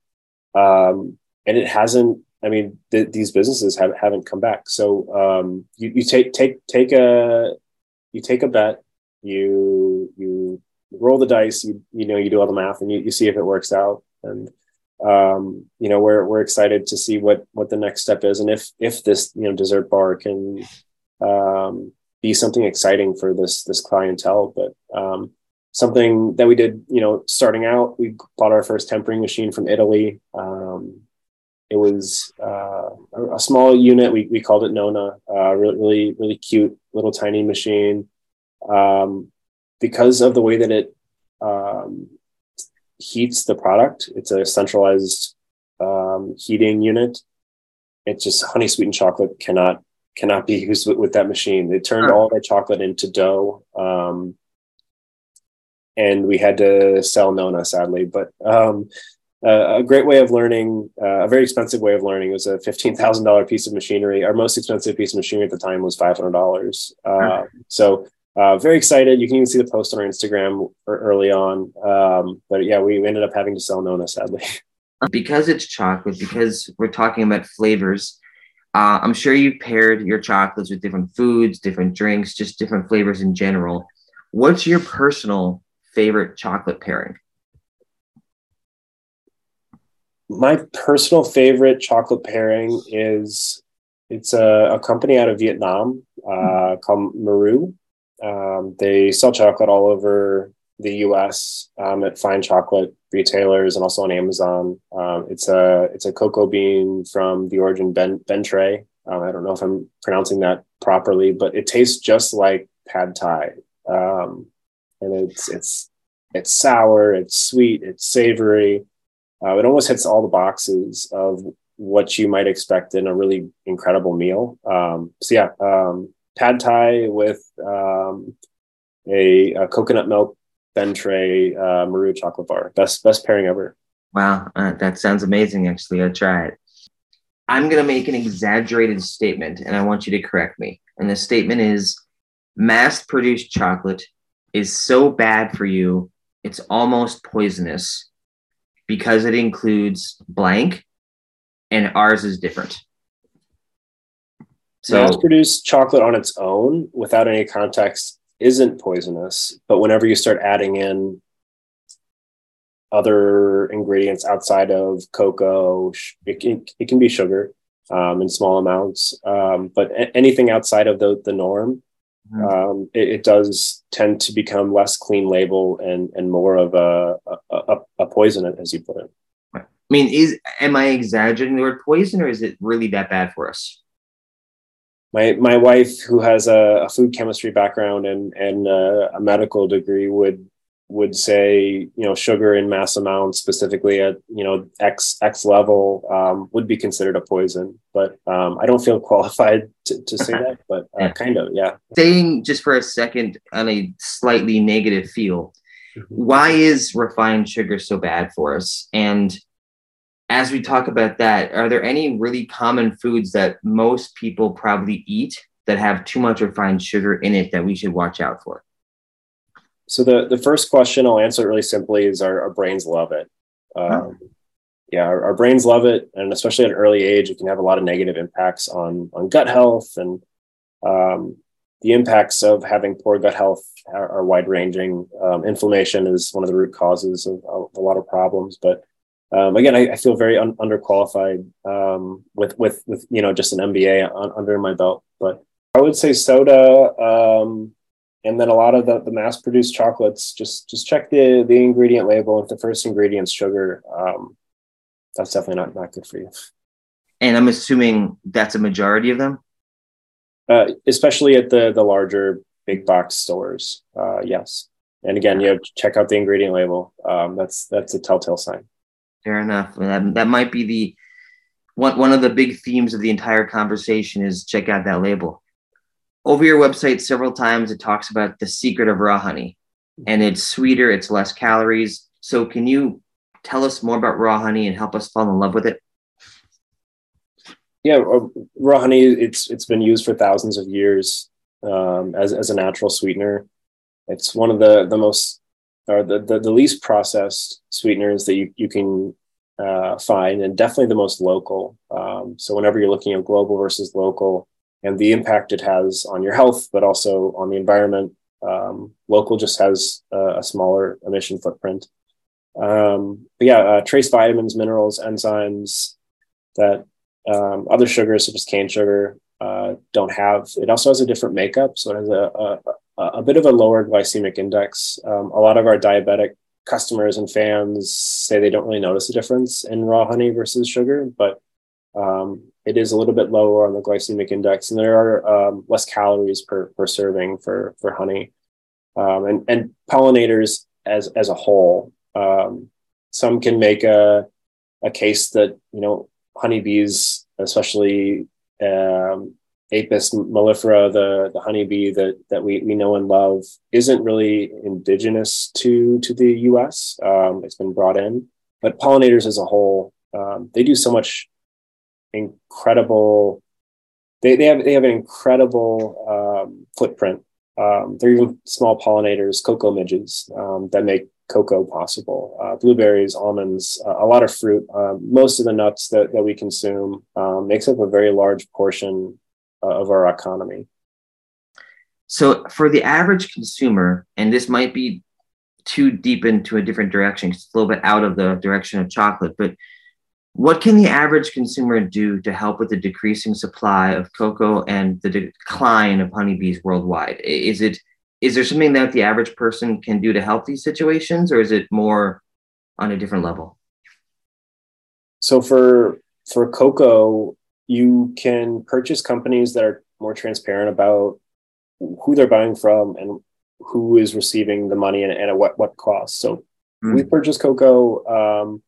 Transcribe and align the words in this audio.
um, 0.53 1.17
and 1.45 1.57
it 1.57 1.67
hasn't 1.67 2.19
I 2.43 2.50
mean, 2.50 2.80
th- 2.91 3.12
these 3.12 3.32
businesses 3.32 3.78
have, 3.78 3.91
haven't 4.00 4.26
come 4.26 4.39
back. 4.39 4.69
So 4.69 5.13
um, 5.13 5.65
you, 5.76 5.91
you 5.95 6.04
take 6.04 6.34
take 6.34 6.65
take 6.67 6.91
a 6.91 7.54
you 8.13 8.21
take 8.21 8.43
a 8.43 8.47
bet, 8.47 8.84
you 9.21 10.13
you 10.17 10.62
roll 10.91 11.17
the 11.17 11.26
dice, 11.26 11.63
you 11.63 11.82
you 11.91 12.06
know 12.06 12.17
you 12.17 12.30
do 12.30 12.39
all 12.39 12.47
the 12.47 12.54
math, 12.54 12.82
and 12.82 12.91
you, 12.91 13.00
you 13.00 13.12
see 13.12 13.28
if 13.28 13.36
it 13.36 13.43
works 13.43 13.73
out. 13.73 14.04
And 14.23 14.50
um, 15.04 15.65
you 15.80 15.89
know 15.89 16.00
we're 16.00 16.26
we're 16.26 16.41
excited 16.41 16.88
to 16.88 16.97
see 16.97 17.17
what 17.17 17.45
what 17.54 17.69
the 17.69 17.78
next 17.78 18.02
step 18.02 18.23
is, 18.23 18.39
and 18.39 18.50
if 18.50 18.69
if 18.80 19.04
this 19.04 19.32
you 19.36 19.43
know 19.43 19.54
dessert 19.54 19.89
bar 19.89 20.15
can 20.15 20.63
um, 21.21 21.91
be 22.21 22.34
something 22.34 22.63
exciting 22.63 23.15
for 23.15 23.34
this 23.34 23.63
this 23.63 23.82
clientele. 23.82 24.54
But 24.56 24.73
um, 24.97 25.32
something 25.71 26.36
that 26.38 26.47
we 26.47 26.56
did, 26.56 26.84
you 26.88 27.02
know, 27.02 27.23
starting 27.28 27.65
out, 27.65 28.00
we 28.00 28.15
bought 28.38 28.52
our 28.52 28.63
first 28.63 28.89
tempering 28.89 29.21
machine 29.21 29.52
from 29.52 29.67
Italy. 29.67 30.19
Um, 30.34 31.02
it 31.69 31.75
was 31.75 32.32
uh, 32.41 32.89
a 33.34 33.39
small 33.39 33.75
unit. 33.75 34.13
We, 34.13 34.27
we 34.27 34.41
called 34.41 34.63
it 34.63 34.71
Nona. 34.71 35.17
Uh, 35.30 35.53
really, 35.53 35.75
really, 35.75 36.15
really 36.17 36.38
cute 36.38 36.77
little 36.93 37.12
tiny 37.12 37.43
machine. 37.43 38.08
Um, 38.67 39.32
because 39.80 40.21
of 40.21 40.34
the 40.34 40.41
way 40.41 40.58
that 40.58 40.71
it 40.71 40.95
um, 41.41 42.10
heats 42.97 43.43
the 43.43 43.56
product, 43.56 44.10
it's 44.15 44.32
a 44.32 44.45
centralized 44.45 45.36
um, 45.80 46.36
heating 46.38 46.82
unit. 46.82 47.19
It's 48.06 48.23
just 48.23 48.45
honey 48.45 48.67
sweetened 48.67 48.93
chocolate 48.93 49.39
cannot 49.39 49.84
cannot 50.15 50.47
be 50.47 50.56
used 50.67 50.88
with, 50.88 50.97
with 50.97 51.13
that 51.13 51.27
machine. 51.27 51.71
It 51.73 51.84
turned 51.84 52.12
all 52.12 52.30
that 52.30 52.43
chocolate 52.43 52.82
into 52.82 53.12
dough. 53.12 53.63
Um, 53.77 54.36
and 55.97 56.27
we 56.27 56.38
had 56.38 56.58
to 56.58 57.01
sell 57.03 57.32
Nona, 57.32 57.65
sadly. 57.65 58.06
But 58.06 58.30
um, 58.45 58.89
uh, 59.45 59.78
a 59.78 59.84
great 59.84 60.06
way 60.06 60.17
of 60.17 60.32
learning, 60.32 60.89
uh, 61.02 61.26
a 61.26 61.28
very 61.28 61.43
expensive 61.43 61.82
way 61.82 61.93
of 61.93 62.02
learning. 62.02 62.30
It 62.30 62.34
was 62.34 62.47
a 62.47 62.60
fifteen 62.60 62.95
thousand 62.95 63.26
dollar 63.26 63.45
piece 63.45 63.67
of 63.67 63.73
machinery. 63.73 64.23
Our 64.23 64.34
most 64.34 64.58
expensive 64.58 64.97
piece 64.97 65.13
of 65.13 65.17
machinery 65.17 65.45
at 65.45 65.52
the 65.52 65.60
time 65.60 65.82
was 65.82 65.95
five 65.95 66.17
hundred 66.17 66.32
dollars. 66.32 66.93
Uh, 67.06 67.43
so 67.67 68.08
uh, 68.36 68.58
very 68.58 68.78
excited. 68.78 69.19
You 69.19 69.28
can 69.28 69.38
even 69.38 69.45
see 69.45 69.58
the 69.58 69.69
post 69.69 69.93
on 69.93 70.00
our 70.00 70.08
Instagram 70.08 70.71
early 70.88 71.32
on. 71.32 71.73
Um, 71.84 72.41
but 72.50 72.63
yeah, 72.63 72.80
we 72.80 73.06
ended 73.06 73.23
up 73.23 73.34
having 73.34 73.56
to 73.56 73.62
sell 73.62 73.82
Nona 73.82 74.08
sadly. 74.08 74.43
Because 75.12 75.47
it's 75.47 75.67
chocolate, 75.67 76.17
because 76.17 76.73
we're 76.80 76.88
talking 76.88 77.23
about 77.23 77.45
flavors. 77.45 78.19
Uh, 78.73 78.97
I'm 79.00 79.13
sure 79.13 79.32
you 79.32 79.60
paired 79.60 80.02
your 80.02 80.17
chocolates 80.17 80.71
with 80.71 80.82
different 80.82 81.15
foods, 81.15 81.60
different 81.60 81.93
drinks, 81.93 82.34
just 82.34 82.58
different 82.58 82.89
flavors 82.89 83.21
in 83.21 83.36
general. 83.36 83.86
What's 84.32 84.65
your 84.65 84.80
personal 84.80 85.62
favorite 85.93 86.36
chocolate 86.36 86.82
pairing? 86.82 87.17
My 90.29 90.57
personal 90.73 91.23
favorite 91.23 91.79
chocolate 91.79 92.23
pairing 92.23 92.81
is 92.87 93.61
It's 94.09 94.33
a, 94.33 94.71
a 94.73 94.79
company 94.79 95.19
out 95.19 95.29
of 95.29 95.39
Vietnam 95.39 96.03
uh, 96.29 96.77
called 96.83 97.15
Marou. 97.15 97.75
Um, 98.23 98.75
they 98.79 99.11
sell 99.11 99.33
chocolate 99.33 99.69
all 99.69 99.87
over 99.87 100.53
the 100.79 100.97
U.S. 101.07 101.69
Um, 101.79 102.03
at 102.05 102.19
fine 102.19 102.41
chocolate 102.41 102.95
retailers 103.13 103.75
and 103.75 103.83
also 103.83 104.03
on 104.03 104.11
Amazon. 104.11 104.81
Um, 104.97 105.27
it's 105.29 105.49
a 105.49 105.89
it's 105.93 106.05
a 106.05 106.13
cocoa 106.13 106.47
bean 106.47 107.05
from 107.05 107.49
the 107.49 107.59
origin 107.59 107.93
Ben 107.93 108.19
Bentray. 108.19 108.85
Um, 109.07 109.23
I 109.23 109.31
don't 109.31 109.43
know 109.45 109.53
if 109.53 109.61
I'm 109.61 109.89
pronouncing 110.03 110.41
that 110.41 110.63
properly, 110.81 111.31
but 111.33 111.55
it 111.55 111.67
tastes 111.67 111.99
just 111.99 112.33
like 112.33 112.69
pad 112.87 113.15
thai, 113.15 113.51
um, 113.89 114.47
and 115.01 115.15
it's 115.31 115.49
it's 115.49 115.89
it's 116.33 116.51
sour, 116.51 117.13
it's 117.13 117.35
sweet, 117.37 117.83
it's 117.83 118.05
savory. 118.05 118.85
Uh, 119.43 119.58
it 119.58 119.65
almost 119.65 119.88
hits 119.88 120.06
all 120.06 120.21
the 120.21 120.28
boxes 120.28 121.10
of 121.12 121.43
what 121.76 122.17
you 122.17 122.28
might 122.28 122.47
expect 122.47 122.95
in 122.95 123.08
a 123.08 123.15
really 123.15 123.50
incredible 123.65 124.15
meal. 124.15 124.58
Um, 124.65 125.13
so 125.21 125.36
yeah, 125.36 125.50
um, 125.60 126.13
pad 126.38 126.60
thai 126.60 127.08
with 127.08 127.43
um, 127.63 128.36
a, 129.08 129.54
a, 129.54 129.67
coconut 129.67 130.08
milk 130.08 130.36
Ben 130.73 130.93
Tre 130.93 131.56
uh, 131.56 131.86
Marou 131.86 132.13
chocolate 132.13 132.47
bar. 132.47 132.71
Best 132.76 133.04
best 133.04 133.26
pairing 133.26 133.45
ever. 133.45 133.76
Wow, 134.13 134.50
uh, 134.56 134.73
that 134.73 134.97
sounds 134.97 135.23
amazing. 135.23 135.67
Actually, 135.67 136.02
I'll 136.02 136.12
try 136.12 136.47
it. 136.47 136.56
I'm 137.47 137.69
to 137.69 137.84
make 137.84 138.08
an 138.08 138.15
exaggerated 138.15 139.02
statement, 139.02 139.62
and 139.62 139.76
I 139.76 139.84
want 139.84 140.08
you 140.08 140.12
to 140.12 140.28
correct 140.28 140.60
me. 140.60 140.82
And 140.97 141.10
the 141.10 141.15
statement 141.15 141.62
is: 141.62 142.00
mass-produced 142.56 143.52
chocolate 143.52 144.04
is 144.52 144.76
so 144.76 145.12
bad 145.12 145.56
for 145.56 145.65
you, 145.65 146.10
it's 146.43 146.60
almost 146.69 147.23
poisonous 147.23 148.10
because 148.88 149.26
it 149.26 149.36
includes 149.36 150.21
blank 150.28 150.86
and 151.69 151.91
ours 151.95 152.23
is 152.23 152.39
different. 152.39 152.82
So 154.82 155.04
mass 155.04 155.17
produced 155.17 155.65
chocolate 155.65 156.02
on 156.02 156.15
its 156.15 156.38
own 156.38 156.89
without 156.93 157.28
any 157.28 157.43
context 157.43 158.19
isn't 158.39 158.80
poisonous, 158.80 159.60
but 159.67 159.80
whenever 159.80 160.06
you 160.06 160.15
start 160.15 160.39
adding 160.41 160.78
in 160.78 161.21
other 162.91 163.65
ingredients 163.65 164.26
outside 164.26 164.71
of 164.71 165.04
cocoa, 165.12 165.91
it 166.26 166.39
can, 166.39 166.65
it 166.80 166.88
can 166.88 167.00
be 167.00 167.10
sugar 167.10 167.52
um, 167.91 168.21
in 168.21 168.30
small 168.30 168.58
amounts, 168.58 169.19
um, 169.26 169.69
but 169.76 169.91
anything 170.15 170.50
outside 170.50 170.88
of 170.88 171.00
the, 171.00 171.21
the 171.26 171.34
norm. 171.34 171.84
Um, 172.33 172.89
it, 172.93 173.09
it, 173.09 173.23
does 173.23 173.83
tend 173.91 174.21
to 174.21 174.33
become 174.33 174.73
less 174.73 174.97
clean 174.97 175.27
label 175.27 175.79
and, 175.79 176.09
and 176.15 176.31
more 176.31 176.55
of 176.55 176.73
a, 176.73 177.15
a, 177.49 177.77
a 177.99 178.05
poison, 178.05 178.45
as 178.59 178.73
you 178.73 178.81
put 178.81 178.97
it. 178.97 179.11
I 179.55 179.63
mean, 179.89 180.13
is 180.13 180.39
am 180.59 180.75
I 180.75 180.87
exaggerating 180.87 181.55
the 181.55 181.61
word 181.61 181.79
poison, 181.85 182.21
or 182.21 182.27
is 182.27 182.41
it 182.41 182.57
really 182.59 182.87
that 182.87 183.09
bad 183.09 183.33
for 183.33 183.49
us? 183.49 183.81
My 185.13 185.33
my 185.33 185.55
wife, 185.55 186.01
who 186.01 186.19
has 186.19 186.47
a, 186.47 186.83
a 186.85 186.89
food 186.89 187.15
chemistry 187.15 187.51
background 187.51 188.05
and 188.05 188.33
and 188.33 188.67
uh, 188.67 189.09
a 189.13 189.21
medical 189.21 189.67
degree, 189.67 190.09
would 190.09 190.49
would 190.89 191.15
say 191.15 191.89
you 191.95 192.04
know 192.06 192.15
sugar 192.15 192.56
in 192.56 192.69
mass 192.69 192.95
amounts, 192.95 193.39
specifically 193.39 194.02
at 194.02 194.17
you 194.30 194.43
know 194.43 194.67
x 194.80 195.17
x 195.21 195.45
level, 195.45 196.08
um, 196.12 196.50
would 196.52 196.67
be 196.67 196.78
considered 196.78 197.15
a 197.15 197.21
poison. 197.21 197.80
But 197.93 198.17
um, 198.28 198.58
I 198.60 198.65
don't 198.65 198.84
feel 198.84 199.00
qualified 199.12 199.69
to, 199.86 200.02
to 200.02 200.17
say 200.17 200.34
that, 200.34 200.60
but 200.69 200.84
uh, 200.93 201.06
yeah. 201.06 201.12
kind 201.12 201.38
of, 201.38 201.50
yeah. 201.54 201.78
Staying 201.93 202.43
just 202.43 202.63
for 202.63 202.78
a 202.78 202.82
second 202.82 203.38
on 203.52 203.69
a 203.69 203.93
slightly 204.00 204.60
negative 204.60 205.10
feel, 205.10 205.54
mm-hmm. 205.97 206.04
why 206.08 206.50
is 206.52 206.95
refined 206.95 207.50
sugar 207.50 207.80
so 207.80 207.97
bad 207.97 208.32
for 208.34 208.56
us? 208.56 208.88
And 208.93 209.38
as 210.30 210.52
we 210.52 210.62
talk 210.62 210.88
about 210.88 211.17
that, 211.19 211.54
are 211.54 211.69
there 211.69 211.84
any 211.84 212.17
really 212.17 212.45
common 212.45 212.95
foods 212.97 213.32
that 213.32 213.58
most 213.63 214.15
people 214.15 214.52
probably 214.52 215.04
eat 215.08 215.41
that 215.65 215.80
have 215.80 216.06
too 216.06 216.19
much 216.19 216.41
refined 216.41 216.82
sugar 216.82 217.15
in 217.15 217.34
it 217.34 217.52
that 217.52 217.63
we 217.63 217.76
should 217.76 217.93
watch 217.93 218.19
out 218.19 218.43
for? 218.43 218.63
So 219.88 220.04
the, 220.04 220.28
the 220.28 220.38
first 220.38 220.69
question 220.69 221.06
I'll 221.06 221.19
answer 221.19 221.47
really 221.47 221.62
simply 221.62 222.06
is 222.06 222.21
our, 222.21 222.41
our 222.41 222.50
brains 222.50 222.86
love 222.86 223.12
it. 223.12 223.30
Um, 223.76 224.19
Yeah, 224.91 225.04
our, 225.04 225.26
our, 225.26 225.34
brains 225.34 225.65
love 225.65 225.86
it, 225.86 226.10
and 226.13 226.32
especially 226.32 226.65
at 226.65 226.71
an 226.71 226.78
early 226.78 227.04
age, 227.04 227.30
it 227.30 227.38
can 227.38 227.47
have 227.47 227.60
a 227.60 227.62
lot 227.62 227.78
of 227.78 227.84
negative 227.84 228.15
impacts 228.15 228.69
on 228.69 229.10
on 229.12 229.28
gut 229.28 229.47
health, 229.47 229.97
and 229.97 230.23
um, 230.86 231.38
the 231.82 231.91
impacts 231.91 232.41
of 232.41 232.63
having 232.63 232.95
poor 232.95 233.19
gut 233.19 233.34
health 233.34 233.63
are, 233.93 234.10
are 234.10 234.23
wide 234.23 234.47
ranging. 234.47 235.10
Um, 235.21 235.45
inflammation 235.45 236.08
is 236.08 236.34
one 236.34 236.45
of 236.45 236.50
the 236.50 236.56
root 236.56 236.73
causes 236.73 237.28
of, 237.28 237.43
of 237.45 237.69
a 237.76 237.82
lot 237.82 237.97
of 237.97 238.08
problems, 238.08 238.58
but 238.62 238.86
um, 239.32 239.58
again, 239.58 239.76
I, 239.76 239.91
I, 239.91 239.95
feel 239.97 240.15
very 240.15 240.38
un- 240.38 240.56
underqualified 240.56 241.45
um, 241.65 242.23
with 242.34 242.58
with 242.58 242.82
with 242.86 243.06
you 243.10 243.21
know 243.21 243.34
just 243.34 243.52
an 243.52 243.60
MBA 243.60 244.10
on, 244.10 244.32
under 244.38 244.58
my 244.58 244.73
belt. 244.73 245.04
But 245.19 245.43
I 245.76 245.82
would 245.82 245.97
say 245.97 246.13
soda, 246.13 246.95
um, 246.97 247.73
and 248.23 248.39
then 248.39 248.49
a 248.49 248.53
lot 248.53 248.75
of 248.75 248.86
the, 248.86 248.99
the 248.99 249.12
mass 249.12 249.41
produced 249.41 249.75
chocolates. 249.75 250.34
Just 250.34 250.69
just 250.69 250.88
check 250.88 251.10
the 251.10 251.43
the 251.47 251.56
ingredient 251.56 252.08
label. 252.08 252.41
If 252.41 252.49
the 252.49 252.58
first 252.58 252.86
ingredient's 252.86 253.32
sugar, 253.32 253.84
um, 253.95 254.38
that's 255.15 255.34
definitely 255.34 255.62
not 255.62 255.75
not 255.75 255.91
good 255.91 256.06
for 256.06 256.17
you. 256.17 256.30
And 257.19 257.36
I'm 257.36 257.47
assuming 257.47 258.17
that's 258.25 258.56
a 258.56 258.60
majority 258.60 259.10
of 259.10 259.17
them. 259.17 259.39
Uh, 260.49 260.71
especially 260.86 261.36
at 261.36 261.49
the 261.49 261.71
the 261.73 261.84
larger 261.84 262.41
big 262.65 262.86
box 262.86 263.15
stores. 263.15 263.84
Uh, 263.95 264.21
yes, 264.21 264.69
and 265.03 265.17
again, 265.17 265.39
you 265.39 265.53
know, 265.53 265.60
check 265.75 265.97
out 265.97 266.10
the 266.10 266.17
ingredient 266.17 266.53
label. 266.53 266.93
Um, 267.06 267.36
that's 267.36 267.65
that's 267.65 267.93
a 267.93 267.99
telltale 267.99 268.38
sign. 268.38 268.65
Fair 269.23 269.39
enough. 269.39 269.75
That, 269.75 270.13
that 270.13 270.27
might 270.27 270.51
be 270.51 270.63
the 270.63 270.95
one, 271.75 271.97
one 271.97 272.13
of 272.13 272.21
the 272.21 272.30
big 272.30 272.60
themes 272.60 272.93
of 272.93 273.01
the 273.01 273.10
entire 273.10 273.45
conversation 273.45 274.25
is 274.25 274.45
check 274.45 274.69
out 274.69 274.86
that 274.86 275.01
label. 275.01 275.43
Over 276.27 276.43
your 276.43 276.59
website, 276.59 276.99
several 276.99 277.31
times 277.31 277.71
it 277.71 277.79
talks 277.79 278.11
about 278.11 278.37
the 278.37 278.47
secret 278.47 278.89
of 278.89 278.99
raw 278.99 279.17
honey, 279.17 279.55
and 280.05 280.21
it's 280.21 280.43
sweeter, 280.43 280.91
it's 280.91 281.09
less 281.09 281.31
calories. 281.31 282.05
So, 282.19 282.45
can 282.45 282.67
you 282.67 283.01
tell 283.43 283.63
us 283.63 283.81
more 283.81 283.97
about 283.97 284.19
raw 284.19 284.37
honey 284.37 284.67
and 284.67 284.75
help 284.75 284.93
us 284.93 285.07
fall 285.09 285.29
in 285.29 285.39
love 285.39 285.53
with 285.53 285.65
it? 285.65 285.81
Yeah, 287.81 287.99
uh, 287.99 288.27
raw 288.59 288.81
honey 288.81 289.03
it's 289.03 289.49
it's 289.49 289.63
been 289.63 289.81
used 289.81 290.03
for 290.03 290.13
thousands 290.13 290.57
of 290.57 290.67
years 290.67 291.29
um, 291.63 292.13
as 292.13 292.33
as 292.33 292.49
a 292.49 292.55
natural 292.55 292.89
sweetener. 292.89 293.45
It's 294.09 294.35
one 294.35 294.51
of 294.51 294.59
the 294.59 294.85
the 294.85 294.97
most 294.97 295.39
or 295.87 296.03
the, 296.03 296.19
the, 296.19 296.41
the 296.41 296.51
least 296.51 296.83
processed 296.83 297.61
sweeteners 297.69 298.25
that 298.25 298.35
you, 298.35 298.53
you 298.57 298.67
can 298.67 299.15
uh, 299.57 299.97
find 299.97 300.41
and 300.41 300.57
definitely 300.57 300.87
the 300.87 300.95
most 300.95 301.21
local. 301.21 301.77
Um, 301.89 302.35
so 302.37 302.53
whenever 302.53 302.79
you're 302.79 302.89
looking 302.89 303.13
at 303.13 303.23
global 303.23 303.57
versus 303.57 303.95
local 303.95 304.49
and 304.83 304.97
the 304.97 305.11
impact 305.11 305.51
it 305.51 305.61
has 305.61 306.05
on 306.05 306.23
your 306.23 306.33
health, 306.33 306.69
but 306.71 306.83
also 306.83 307.33
on 307.37 307.49
the 307.49 307.57
environment, 307.57 308.13
um, 308.41 308.93
local 309.07 309.37
just 309.37 309.59
has 309.59 310.03
a, 310.11 310.39
a 310.39 310.43
smaller 310.43 310.99
emission 311.05 311.39
footprint. 311.39 311.87
Um, 312.59 313.27
but 313.39 313.45
yeah, 313.47 313.59
uh, 313.59 313.81
trace 313.81 314.09
vitamins, 314.09 314.55
minerals, 314.55 314.99
enzymes 314.99 315.95
that 316.55 316.85
um, 317.31 317.67
other 317.69 317.87
sugars 317.87 318.25
such 318.25 318.35
as 318.35 318.45
cane 318.45 318.67
sugar 318.67 319.17
uh, 319.39 319.75
don't 319.93 320.11
have. 320.11 320.49
It 320.55 320.69
also 320.69 320.89
has 320.89 321.01
a 321.01 321.05
different 321.05 321.35
makeup, 321.35 321.77
so 321.77 321.91
it 321.91 321.99
has 321.99 322.09
a, 322.09 322.59
a, 322.97 323.19
a 323.19 323.21
bit 323.21 323.37
of 323.37 323.45
a 323.45 323.51
lower 323.51 323.85
glycemic 323.85 324.37
index. 324.37 324.99
Um, 325.05 325.31
a 325.31 325.39
lot 325.39 325.57
of 325.57 325.67
our 325.67 325.77
diabetic 325.77 326.31
customers 326.65 327.17
and 327.17 327.29
fans 327.29 327.95
say 327.95 328.39
they 328.39 328.49
don't 328.49 328.67
really 328.67 328.79
notice 328.79 329.09
a 329.09 329.13
difference 329.13 329.63
in 329.63 329.85
raw 329.85 330.05
honey 330.05 330.31
versus 330.31 330.67
sugar, 330.67 331.09
but 331.17 331.41
um, 331.95 332.51
it 332.67 332.75
is 332.75 332.91
a 332.91 332.97
little 332.97 333.13
bit 333.13 333.32
lower 333.32 333.65
on 333.65 333.73
the 333.73 333.82
glycemic 333.82 334.30
index, 334.32 334.69
and 334.69 334.80
there 334.80 334.97
are 334.97 335.47
um, 335.47 335.63
less 335.69 335.86
calories 335.86 336.41
per, 336.41 336.65
per 336.75 336.86
serving 336.86 337.38
for 337.38 337.73
for 337.80 337.93
honey. 337.93 338.34
Um, 338.97 339.25
and 339.25 339.45
and 339.47 339.75
pollinators 339.89 340.65
as 340.86 341.08
as 341.15 341.30
a 341.30 341.34
whole, 341.34 341.93
um, 342.13 342.69
some 343.12 343.39
can 343.39 343.58
make 343.58 343.86
a 343.86 344.27
a 344.84 344.91
case 344.91 345.30
that 345.30 345.58
you 345.71 345.80
know 345.80 346.10
honeybees, 346.36 347.25
especially 347.39 348.27
um, 348.62 349.36
Apis 349.71 350.12
mellifera, 350.12 350.91
the, 350.91 351.30
the 351.34 351.39
honeybee 351.39 351.91
that, 351.91 352.18
that 352.30 352.43
we, 352.43 352.61
we 352.61 352.74
know 352.74 352.95
and 352.95 353.07
love, 353.07 353.43
isn't 353.72 354.03
really 354.03 354.51
indigenous 354.63 355.51
to, 355.57 355.99
to 355.99 356.13
the 356.13 356.32
US. 356.51 356.97
Um, 357.03 357.41
it's 357.43 357.55
been 357.55 357.74
brought 357.74 357.97
in, 357.97 358.28
but 358.61 358.80
pollinators 358.80 359.26
as 359.26 359.38
a 359.38 359.43
whole, 359.43 359.93
um, 360.13 360.49
they 360.53 360.63
do 360.63 360.74
so 360.74 360.89
much 360.89 361.28
incredible. 362.18 363.41
They, 364.22 364.36
they 364.36 364.45
have 364.45 364.63
they 364.63 364.74
have 364.74 364.84
an 364.84 364.91
incredible 364.91 366.43
um, 366.45 366.68
footprint. 366.78 367.24
Um, 367.57 367.97
they're 367.99 368.11
even 368.11 368.39
small 368.45 368.80
pollinators, 368.80 369.43
cocoa 369.43 369.72
midges 369.72 370.30
um, 370.36 370.70
that 370.72 370.84
make 370.84 371.07
cocoa 371.28 371.65
possible. 371.65 372.38
Uh, 372.41 372.55
blueberries, 372.55 373.15
almonds, 373.15 373.82
uh, 373.86 373.97
a 373.97 374.05
lot 374.05 374.24
of 374.24 374.36
fruit. 374.36 374.65
Uh, 374.74 374.95
most 375.01 375.39
of 375.39 375.45
the 375.45 375.53
nuts 375.53 375.89
that, 375.89 376.13
that 376.13 376.24
we 376.24 376.34
consume 376.34 377.03
um, 377.15 377.47
makes 377.47 377.68
up 377.68 377.80
a 377.80 377.89
very 377.89 378.11
large 378.11 378.49
portion 378.51 379.20
uh, 379.63 379.68
of 379.82 379.89
our 379.89 380.07
economy. 380.07 380.68
So, 382.07 382.45
for 382.49 382.70
the 382.70 382.84
average 382.84 383.34
consumer, 383.34 384.05
and 384.15 384.32
this 384.32 384.47
might 384.47 384.74
be 384.74 385.03
too 385.65 385.91
deep 385.91 386.24
into 386.24 386.55
a 386.57 386.61
different 386.61 386.91
direction, 386.91 387.32
it's 387.32 387.49
a 387.53 387.57
little 387.57 387.70
bit 387.70 387.84
out 387.84 388.05
of 388.05 388.15
the 388.15 388.36
direction 388.36 388.80
of 388.80 388.89
chocolate, 388.89 389.36
but 389.38 389.55
what 390.38 390.61
can 390.61 390.77
the 390.77 390.85
average 390.88 391.31
consumer 391.31 391.79
do 391.79 392.21
to 392.21 392.31
help 392.31 392.59
with 392.59 392.69
the 392.69 392.77
decreasing 392.77 393.33
supply 393.33 393.93
of 393.93 394.13
cocoa 394.13 394.63
and 394.65 395.01
the 395.01 395.09
decline 395.09 395.99
of 395.99 396.11
honeybees 396.11 396.63
worldwide? 396.63 397.19
Is 397.23 397.59
it 397.61 397.79
is 398.21 398.35
there 398.35 398.43
something 398.43 398.73
that 398.73 398.91
the 398.91 399.01
average 399.01 399.35
person 399.35 399.81
can 399.81 399.99
do 399.99 400.13
to 400.13 400.21
help 400.21 400.45
these 400.45 400.63
situations, 400.63 401.31
or 401.31 401.41
is 401.41 401.51
it 401.51 401.65
more 401.71 402.21
on 402.77 402.91
a 402.91 402.97
different 402.97 403.23
level? 403.23 403.57
So 405.21 405.41
for 405.41 406.01
for 406.31 406.51
cocoa, 406.51 407.35
you 407.65 408.13
can 408.15 408.63
purchase 408.63 409.01
companies 409.01 409.55
that 409.55 409.63
are 409.63 409.83
more 409.99 410.13
transparent 410.13 410.69
about 410.69 411.19
who 411.79 412.13
they're 412.13 412.27
buying 412.27 412.55
from 412.55 412.95
and 412.97 413.21
who 413.59 413.97
is 413.97 414.13
receiving 414.13 414.69
the 414.69 414.75
money 414.75 415.01
and, 415.01 415.11
and 415.11 415.31
at 415.31 415.38
what 415.38 415.57
what 415.57 415.77
cost. 415.77 416.19
So 416.19 416.43
mm. 416.85 416.93
we 416.93 417.03
purchase 417.03 417.39
cocoa 417.39 418.05
um, 418.05 418.61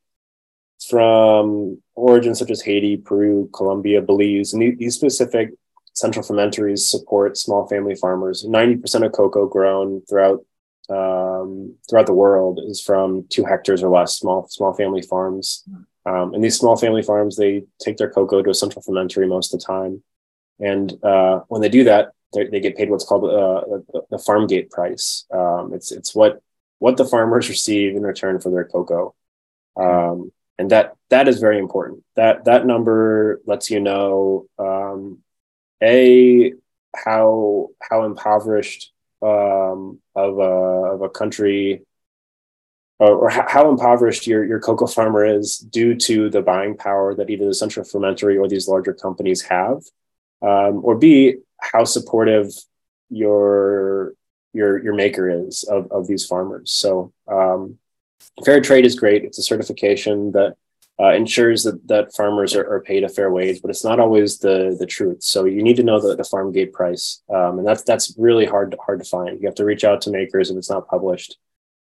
from 0.87 1.81
origins 1.95 2.39
such 2.39 2.51
as 2.51 2.61
Haiti, 2.61 2.97
Peru, 2.97 3.49
Colombia, 3.53 4.01
Belize, 4.01 4.53
and 4.53 4.77
these 4.77 4.95
specific 4.95 5.51
central 5.93 6.25
fermentaries 6.25 6.87
support 6.87 7.37
small 7.37 7.67
family 7.67 7.95
farmers. 7.95 8.45
Ninety 8.45 8.75
percent 8.77 9.03
of 9.03 9.11
cocoa 9.11 9.47
grown 9.47 10.01
throughout 10.07 10.45
um, 10.89 11.75
throughout 11.89 12.07
the 12.07 12.13
world 12.13 12.59
is 12.65 12.81
from 12.81 13.25
two 13.29 13.45
hectares 13.45 13.83
or 13.83 13.89
less, 13.89 14.17
small 14.17 14.47
small 14.47 14.73
family 14.73 15.01
farms. 15.01 15.63
Um, 16.05 16.33
and 16.33 16.43
these 16.43 16.57
small 16.57 16.75
family 16.75 17.03
farms, 17.03 17.35
they 17.35 17.63
take 17.79 17.97
their 17.97 18.09
cocoa 18.09 18.41
to 18.41 18.49
a 18.49 18.53
central 18.53 18.81
fermentary 18.81 19.27
most 19.27 19.53
of 19.53 19.59
the 19.59 19.65
time, 19.65 20.01
and 20.59 21.03
uh, 21.03 21.41
when 21.49 21.61
they 21.61 21.69
do 21.69 21.83
that, 21.83 22.13
they 22.33 22.59
get 22.59 22.77
paid 22.77 22.89
what's 22.89 23.05
called 23.05 23.25
uh, 23.25 23.61
the 24.09 24.17
farm 24.17 24.47
gate 24.47 24.69
price. 24.69 25.25
Um, 25.31 25.73
it's 25.73 25.91
it's 25.91 26.15
what 26.15 26.41
what 26.79 26.97
the 26.97 27.05
farmers 27.05 27.49
receive 27.55 27.95
in 27.95 28.03
return 28.03 28.39
for 28.39 28.49
their 28.49 28.65
cocoa. 28.65 29.13
Um, 29.75 30.31
and 30.59 30.69
that 30.71 30.95
that 31.09 31.27
is 31.27 31.39
very 31.39 31.57
important. 31.57 32.03
That 32.15 32.45
that 32.45 32.65
number 32.65 33.41
lets 33.47 33.71
you 33.71 33.79
know 33.79 34.45
um, 34.59 35.19
a 35.81 36.53
how 36.93 37.69
how 37.81 38.03
impoverished 38.03 38.91
um, 39.21 39.99
of 40.15 40.37
a 40.37 40.53
of 40.93 41.01
a 41.01 41.09
country 41.09 41.83
or, 42.99 43.11
or 43.13 43.29
how 43.29 43.71
impoverished 43.71 44.27
your 44.27 44.43
your 44.43 44.59
cocoa 44.59 44.85
farmer 44.85 45.25
is 45.25 45.57
due 45.57 45.95
to 45.95 46.29
the 46.29 46.41
buying 46.41 46.75
power 46.75 47.15
that 47.15 47.29
either 47.29 47.45
the 47.45 47.53
central 47.53 47.85
fermentary 47.85 48.37
or 48.37 48.49
these 48.49 48.67
larger 48.67 48.93
companies 48.93 49.41
have, 49.43 49.77
um, 50.41 50.81
or 50.83 50.97
b 50.97 51.37
how 51.61 51.85
supportive 51.85 52.51
your 53.09 54.13
your 54.51 54.83
your 54.83 54.93
maker 54.93 55.47
is 55.47 55.63
of, 55.63 55.89
of 55.89 56.05
these 56.07 56.25
farmers. 56.25 56.71
So 56.71 57.13
um, 57.27 57.79
fair 58.45 58.61
trade 58.61 58.85
is 58.85 58.95
great. 58.95 59.23
It's 59.23 59.39
a 59.39 59.43
certification 59.43 60.31
that 60.31 60.55
uh, 60.99 61.13
ensures 61.13 61.63
that 61.63 61.87
that 61.87 62.13
farmers 62.13 62.53
are, 62.55 62.69
are, 62.69 62.81
paid 62.81 63.05
a 63.05 63.09
fair 63.09 63.31
wage, 63.31 63.61
but 63.61 63.71
it's 63.71 63.85
not 63.85 63.99
always 63.99 64.39
the 64.39 64.75
the 64.77 64.85
truth. 64.85 65.23
So 65.23 65.45
you 65.45 65.63
need 65.63 65.77
to 65.77 65.83
know 65.83 65.99
the, 65.99 66.15
the 66.15 66.25
farm 66.25 66.51
gate 66.51 66.73
price, 66.73 67.21
um, 67.33 67.57
and 67.57 67.67
that's 67.67 67.83
that's 67.83 68.13
really 68.17 68.45
hard 68.45 68.75
hard 68.85 68.99
to 68.99 69.05
find. 69.05 69.39
You 69.39 69.47
have 69.47 69.55
to 69.55 69.65
reach 69.65 69.85
out 69.85 70.01
to 70.01 70.11
makers 70.11 70.51
if 70.51 70.57
it's 70.57 70.69
not 70.69 70.89
published, 70.89 71.37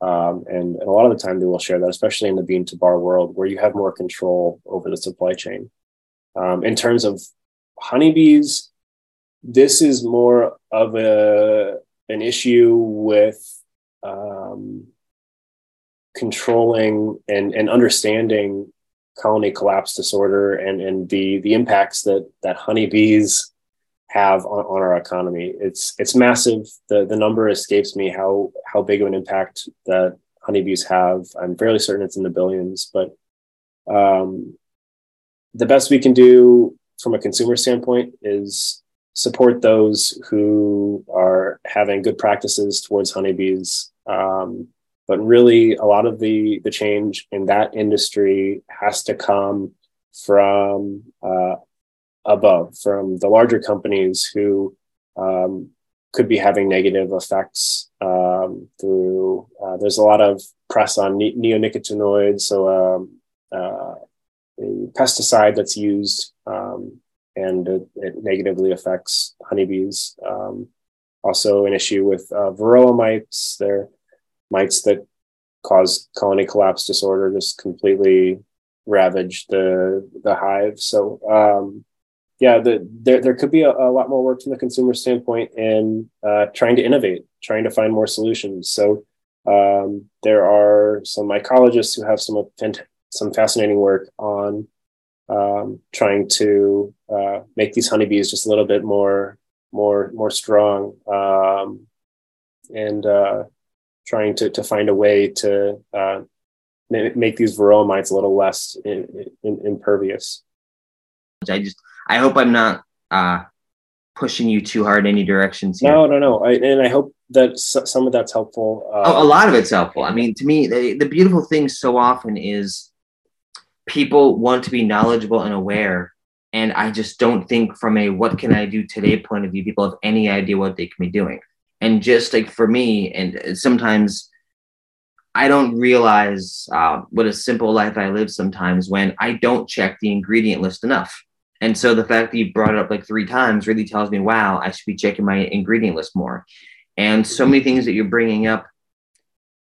um, 0.01 0.45
and, 0.49 0.77
and 0.77 0.89
a 0.89 0.91
lot 0.91 1.11
of 1.11 1.19
the 1.19 1.25
time 1.25 1.41
they 1.41 1.47
will 1.47 1.59
share 1.59 1.81
that, 1.81 1.89
especially 1.89 2.29
in 2.29 2.37
the 2.37 2.45
bean 2.45 2.65
to 2.67 2.77
bar 2.77 2.97
world 2.99 3.35
where 3.35 3.49
you 3.49 3.59
have 3.59 3.75
more 3.75 3.91
control 3.91 4.61
over 4.67 4.89
the 4.89 4.97
supply 4.97 5.33
chain. 5.33 5.71
Um, 6.37 6.65
in 6.65 6.77
terms 6.77 7.05
of 7.05 7.21
honeybees, 7.81 8.71
this 9.43 9.83
is 9.83 10.05
more 10.05 10.59
of 10.71 10.95
a 10.95 11.79
an 12.09 12.23
issue 12.23 12.77
with 12.77 13.41
um, 14.05 14.92
controlling 16.15 17.19
and, 17.29 17.55
and 17.55 17.71
understanding 17.71 18.73
colony 19.19 19.51
collapse 19.51 19.95
disorder 19.95 20.55
and, 20.55 20.81
and 20.81 21.09
the, 21.09 21.39
the 21.41 21.55
impacts 21.55 22.03
that, 22.03 22.29
that 22.43 22.57
honeybees 22.57 23.53
have 24.09 24.45
on, 24.45 24.65
on 24.65 24.83
our 24.83 24.97
economy. 24.97 25.55
It's, 25.59 25.95
it's 25.99 26.15
massive. 26.15 26.67
The, 26.89 27.05
the 27.05 27.17
number 27.17 27.49
escapes 27.49 27.97
me 27.97 28.11
how, 28.11 28.53
how 28.67 28.83
big 28.83 29.01
of 29.01 29.09
an 29.09 29.15
impact 29.15 29.69
that 29.87 30.19
honeybees 30.43 30.85
have. 30.85 31.27
I'm 31.41 31.57
fairly 31.57 31.79
certain 31.79 32.05
it's 32.05 32.17
in 32.17 32.23
the 32.23 32.31
billions, 32.31 32.91
but 32.93 33.17
um, 33.87 34.57
the 35.55 35.67
best 35.67 35.91
we 35.91 35.99
can 35.99 36.13
do 36.13 36.77
from 37.01 37.15
a 37.15 37.19
consumer 37.19 37.57
standpoint 37.57 38.15
is 38.23 38.83
support 39.15 39.61
those 39.61 40.19
who 40.31 41.05
are 41.13 41.61
having 41.67 42.03
good 42.03 42.19
practices 42.19 42.81
towards 42.81 43.11
honeybees. 43.11 43.91
Um, 44.07 44.69
but 45.13 45.23
really, 45.23 45.75
a 45.75 45.85
lot 45.85 46.07
of 46.07 46.19
the 46.21 46.63
the 46.65 46.71
change 46.71 47.29
in 47.31 47.45
that 47.53 47.75
industry 47.75 48.63
has 48.69 49.03
to 49.05 49.15
come 49.15 49.73
from 50.25 51.03
uh, 51.23 51.57
above, 52.25 52.79
from 52.79 53.19
the 53.19 53.29
larger 53.29 53.61
companies 53.61 54.25
who 54.33 54.75
um, 55.19 55.69
could 56.15 56.29
be 56.29 56.39
having 56.39 56.67
negative 56.67 57.13
effects 57.13 57.91
um, 58.01 58.69
through. 58.81 59.47
Uh, 59.63 59.77
there's 59.77 59.99
a 59.99 60.03
lot 60.03 60.23
of 60.23 60.41
press 60.71 60.97
on 60.97 61.19
ne- 61.19 61.37
neonicotinoids, 61.37 62.41
so 62.41 62.57
um, 62.79 63.01
uh, 63.55 63.97
a 64.61 64.67
pesticide 64.99 65.57
that's 65.57 65.77
used 65.77 66.33
um, 66.47 67.03
and 67.37 67.69
it, 67.69 67.87
it 67.97 68.15
negatively 68.23 68.73
affects 68.73 69.35
honeybees. 69.45 70.17
Um, 70.27 70.69
also, 71.23 71.67
an 71.67 71.75
issue 71.75 72.03
with 72.03 72.33
uh, 72.33 72.53
varroa 72.59 72.97
mites. 72.97 73.57
They're 73.61 73.91
mites 74.53 74.83
that 74.83 75.07
cause 75.65 76.09
colony 76.17 76.47
collapse 76.47 76.87
disorder, 76.87 77.33
just 77.33 77.59
completely 77.59 78.39
ravage 78.87 79.47
the 79.47 80.09
the 80.23 80.35
hive. 80.35 80.79
So, 80.79 81.21
um, 81.29 81.85
yeah, 82.39 82.59
the, 82.59 82.87
there 83.03 83.21
there 83.21 83.35
could 83.35 83.51
be 83.51 83.63
a, 83.63 83.71
a, 83.71 83.91
lot 83.91 84.09
more 84.09 84.23
work 84.23 84.43
from 84.43 84.53
the 84.53 84.59
consumer 84.59 84.95
standpoint 84.95 85.53
in 85.57 86.11
uh, 86.27 86.47
trying 86.55 86.77
to 86.77 86.85
innovate, 86.85 87.25
trying 87.43 87.65
to 87.65 87.71
find 87.71 87.93
more 87.93 88.07
solutions. 88.07 88.71
So, 88.71 89.05
um, 89.47 90.07
there 90.23 90.45
are 90.45 91.01
some 91.05 91.27
mycologists 91.27 91.97
who 91.97 92.05
have 92.07 92.21
some 92.21 92.45
some 93.11 93.33
fascinating 93.33 93.77
work 93.77 94.11
on 94.19 94.69
um, 95.29 95.81
trying 95.93 96.29
to 96.29 96.95
uh, 97.09 97.41
make 97.57 97.73
these 97.73 97.89
honeybees 97.89 98.31
just 98.31 98.47
a 98.47 98.49
little 98.49 98.67
bit 98.67 98.85
more 98.85 99.39
more 99.73 100.11
more 100.15 100.31
strong 100.31 100.95
um, 101.07 101.87
and 102.75 103.07
uh, 103.07 103.45
trying 104.07 104.35
to 104.37 104.51
to 104.51 104.65
find 104.65 104.89
a 104.89 104.95
way 104.95 105.29
to 105.29 105.83
uh, 105.93 106.23
make 106.91 107.37
these 107.37 107.59
varroa 107.59 107.87
mites 107.87 108.11
a 108.11 108.15
little 108.15 108.37
less 108.37 108.77
in, 108.85 109.27
in, 109.43 109.61
impervious. 109.65 110.43
I 111.49 111.59
just 111.61 111.77
I 112.09 112.19
hope 112.19 112.37
I'm 112.37 112.53
not 112.53 112.83
uh, 113.11 113.45
pushing 114.15 114.49
you 114.49 114.61
too 114.61 114.85
hard 114.85 115.07
in 115.07 115.15
any 115.15 115.25
directions. 115.25 115.81
Here. 115.81 115.91
No, 115.91 116.07
no, 116.07 116.19
no. 116.19 116.45
I, 116.45 116.53
and 116.53 116.83
I 116.83 116.89
hope 116.89 117.15
that 117.31 117.59
some 117.59 118.07
of 118.07 118.13
that's 118.13 118.33
helpful. 118.33 118.91
Uh, 118.93 119.03
oh, 119.07 119.23
a 119.23 119.25
lot 119.25 119.49
of 119.49 119.55
it's 119.55 119.71
helpful. 119.71 120.05
I 120.05 120.13
mean, 120.13 120.35
to 120.35 120.45
me, 120.45 120.67
the, 120.67 120.95
the 120.95 121.09
beautiful 121.09 121.43
thing 121.45 121.69
so 121.69 121.97
often 121.97 122.37
is 122.37 122.91
people 123.87 124.39
want 124.39 124.65
to 124.65 124.71
be 124.71 124.85
knowledgeable 124.85 125.43
and 125.43 125.55
aware. 125.55 126.13
And 126.53 126.73
I 126.73 126.91
just 126.91 127.19
don't 127.19 127.49
think 127.49 127.77
from 127.79 127.97
a 127.97 128.11
what 128.11 128.39
can 128.39 128.53
I 128.53 128.67
do 128.67 128.87
today 128.87 129.19
point 129.19 129.47
of 129.47 129.53
view, 129.53 129.65
people 129.65 129.85
have 129.85 129.99
any 130.03 130.29
idea 130.29 130.59
what 130.59 130.77
they 130.77 130.87
can 130.87 131.07
be 131.07 131.11
doing. 131.11 131.41
And 131.83 132.03
just 132.03 132.33
like 132.33 132.49
for 132.49 132.67
me, 132.67 133.13
and 133.13 133.59
sometimes 133.59 134.31
I 135.35 135.49
don't 135.49 135.77
realize 135.79 136.69
uh, 136.73 137.03
what 137.11 137.27
a 137.27 137.33
simple 137.33 137.73
life 137.73 137.99
I 137.99 138.11
live 138.11 138.31
sometimes 138.31 138.89
when 138.89 139.15
I 139.19 139.33
don't 139.33 139.69
check 139.69 139.99
the 140.01 140.13
ingredient 140.13 140.63
list 140.63 140.85
enough. 140.85 141.23
And 141.61 141.77
so 141.77 141.95
the 141.95 142.05
fact 142.05 142.33
that 142.33 142.39
you 142.39 142.53
brought 142.53 142.75
it 142.75 142.79
up 142.79 142.91
like 142.91 143.07
three 143.07 143.27
times 143.27 143.67
really 143.67 143.85
tells 143.85 144.11
me, 144.11 144.21
wow, 144.21 144.59
I 144.59 144.71
should 144.71 144.87
be 144.87 144.95
checking 144.95 145.25
my 145.25 145.39
ingredient 145.39 145.97
list 145.97 146.15
more. 146.15 146.45
And 146.97 147.27
so 147.27 147.47
many 147.47 147.65
things 147.65 147.85
that 147.85 147.93
you're 147.93 148.05
bringing 148.05 148.47
up, 148.47 148.67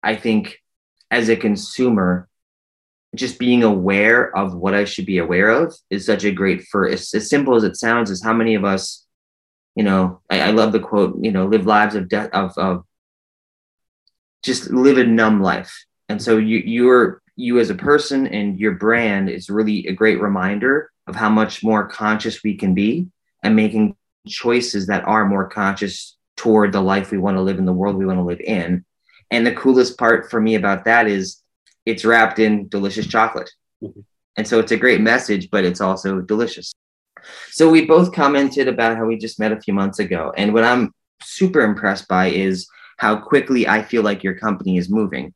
I 0.03 0.17
think 0.17 0.59
as 1.11 1.29
a 1.29 1.37
consumer, 1.37 2.29
just 3.15 3.39
being 3.39 3.65
aware 3.65 4.35
of 4.37 4.55
what 4.55 4.75
I 4.75 4.85
should 4.85 5.07
be 5.07 5.19
aware 5.19 5.51
of 5.51 5.75
is 5.91 6.07
such 6.07 6.25
a 6.25 6.31
great 6.31 6.63
for 6.71 6.89
first. 6.89 7.15
As 7.15 7.29
simple 7.29 7.55
as 7.55 7.65
it 7.65 7.77
sounds, 7.77 8.11
is 8.11 8.23
how 8.23 8.33
many 8.33 8.55
of 8.55 8.65
us, 8.65 9.07
you 9.79 9.85
know, 9.85 10.21
I, 10.29 10.41
I 10.41 10.51
love 10.51 10.73
the 10.73 10.81
quote, 10.81 11.17
you 11.23 11.31
know, 11.31 11.47
live 11.47 11.65
lives 11.65 11.95
of 11.95 12.09
death 12.09 12.31
of, 12.33 12.59
of 12.59 12.85
just 14.43 14.73
live 14.73 14.99
a 14.99 15.05
numb 15.05 15.41
life. 15.41 15.85
And 16.09 16.21
so 16.21 16.37
you 16.37 16.59
you're 16.59 17.23
you 17.37 17.61
as 17.61 17.71
a 17.71 17.77
person 17.77 18.27
and 18.27 18.59
your 18.59 18.73
brand 18.73 19.31
is 19.31 19.49
really 19.49 19.87
a 19.87 19.93
great 19.93 20.21
reminder 20.21 20.91
of 21.07 21.15
how 21.15 21.29
much 21.29 21.63
more 21.63 21.87
conscious 21.87 22.43
we 22.43 22.57
can 22.57 22.75
be 22.75 23.07
and 23.45 23.55
making 23.55 23.95
choices 24.27 24.89
that 24.89 25.05
are 25.05 25.25
more 25.25 25.49
conscious 25.49 26.17
toward 26.37 26.73
the 26.73 26.81
life 26.81 27.13
we 27.13 27.19
want 27.19 27.37
to 27.37 27.43
live 27.43 27.61
in 27.61 27.65
the 27.65 27.73
world 27.73 27.95
we 27.95 28.05
want 28.05 28.19
to 28.19 28.25
live 28.25 28.41
in. 28.41 28.85
And 29.31 29.47
the 29.47 29.55
coolest 29.55 29.97
part 29.97 30.29
for 30.29 30.41
me 30.41 30.57
about 30.57 30.87
that 30.87 31.07
is 31.07 31.41
it's 31.87 32.05
wrapped 32.05 32.41
in 32.41 32.67
delicious 32.69 33.07
chocolate. 33.07 33.51
Mm-hmm. 33.81 34.01
And 34.37 34.49
so 34.49 34.59
it's 34.59 34.73
a 34.73 34.77
great 34.77 35.01
message, 35.01 35.51
but 35.51 35.65
it's 35.65 35.81
also 35.81 36.21
delicious. 36.21 36.73
So 37.51 37.69
we 37.71 37.87
both 37.87 38.13
commented 38.13 38.69
about 38.69 38.97
how 38.97 39.07
we 39.07 39.17
just 39.17 39.39
met 39.39 39.53
a 39.53 39.61
few 39.61 39.75
months 39.75 39.99
ago. 39.99 40.33
And 40.37 40.53
what 40.55 40.65
I'm 40.65 40.93
super 41.23 41.61
impressed 41.61 42.09
by 42.09 42.27
is 42.27 42.67
how 42.99 43.17
quickly 43.17 43.67
I 43.69 43.83
feel 43.83 44.03
like 44.03 44.25
your 44.25 44.35
company 44.35 44.77
is 44.79 44.89
moving. 44.91 45.35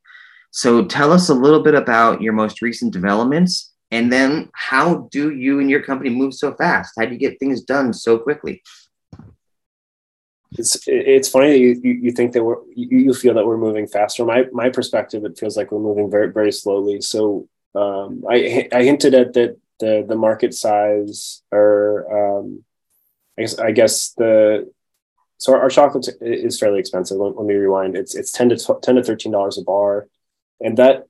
So 0.51 0.85
tell 0.85 1.13
us 1.13 1.29
a 1.29 1.35
little 1.35 1.63
bit 1.63 1.75
about 1.75 2.21
your 2.23 2.33
most 2.35 2.63
recent 2.63 2.93
developments 2.93 3.73
And 3.93 4.11
then 4.11 4.49
how 4.55 5.09
do 5.13 5.31
you 5.31 5.61
and 5.61 5.69
your 5.71 5.83
company 5.83 6.09
move 6.11 6.33
so 6.33 6.55
fast? 6.55 6.95
How 6.99 7.05
do 7.05 7.13
you 7.13 7.19
get 7.19 7.39
things 7.39 7.61
done 7.63 7.93
so 7.93 8.19
quickly? 8.19 8.63
It's 10.59 10.77
it's 10.87 11.29
funny 11.29 11.53
that 11.53 11.59
you, 11.59 11.81
you, 11.83 11.93
you 12.05 12.11
think 12.13 12.33
that 12.33 12.45
we're 12.45 12.57
you 12.75 13.15
feel 13.15 13.35
that 13.35 13.47
we're 13.47 13.57
moving 13.57 13.87
faster. 13.87 14.25
My 14.25 14.47
my 14.53 14.69
perspective, 14.69 15.25
it 15.25 15.39
feels 15.39 15.57
like 15.57 15.73
we're 15.73 15.81
moving 15.81 16.11
very 16.11 16.31
very 16.31 16.53
slowly. 16.53 17.01
So 17.01 17.49
um, 17.75 18.25
I 18.29 18.69
I 18.73 18.83
hinted 18.83 19.15
at 19.15 19.33
that 19.35 19.59
the 19.81 20.05
the 20.07 20.17
market 20.17 20.55
size 20.55 21.43
or 21.51 22.39
um, 22.39 22.65
I 23.39 23.43
guess 23.43 23.59
I 23.59 23.71
guess 23.73 24.13
the 24.13 24.71
so 25.39 25.55
our, 25.55 25.63
our 25.63 25.71
chocolate 25.71 26.09
is 26.21 26.59
fairly 26.59 26.79
expensive. 26.79 27.19
Let, 27.19 27.37
let, 27.37 27.47
me 27.47 27.55
rewind. 27.55 27.97
It's 27.97 28.15
it's 28.15 28.31
ten 28.31 28.49
to 28.51 28.57
12, 28.57 28.81
ten 28.81 28.95
to 28.95 29.03
thirteen 29.03 29.33
dollars 29.33 29.59
a 29.59 29.63
bar, 29.63 30.09
and 30.61 30.77
that 30.79 31.09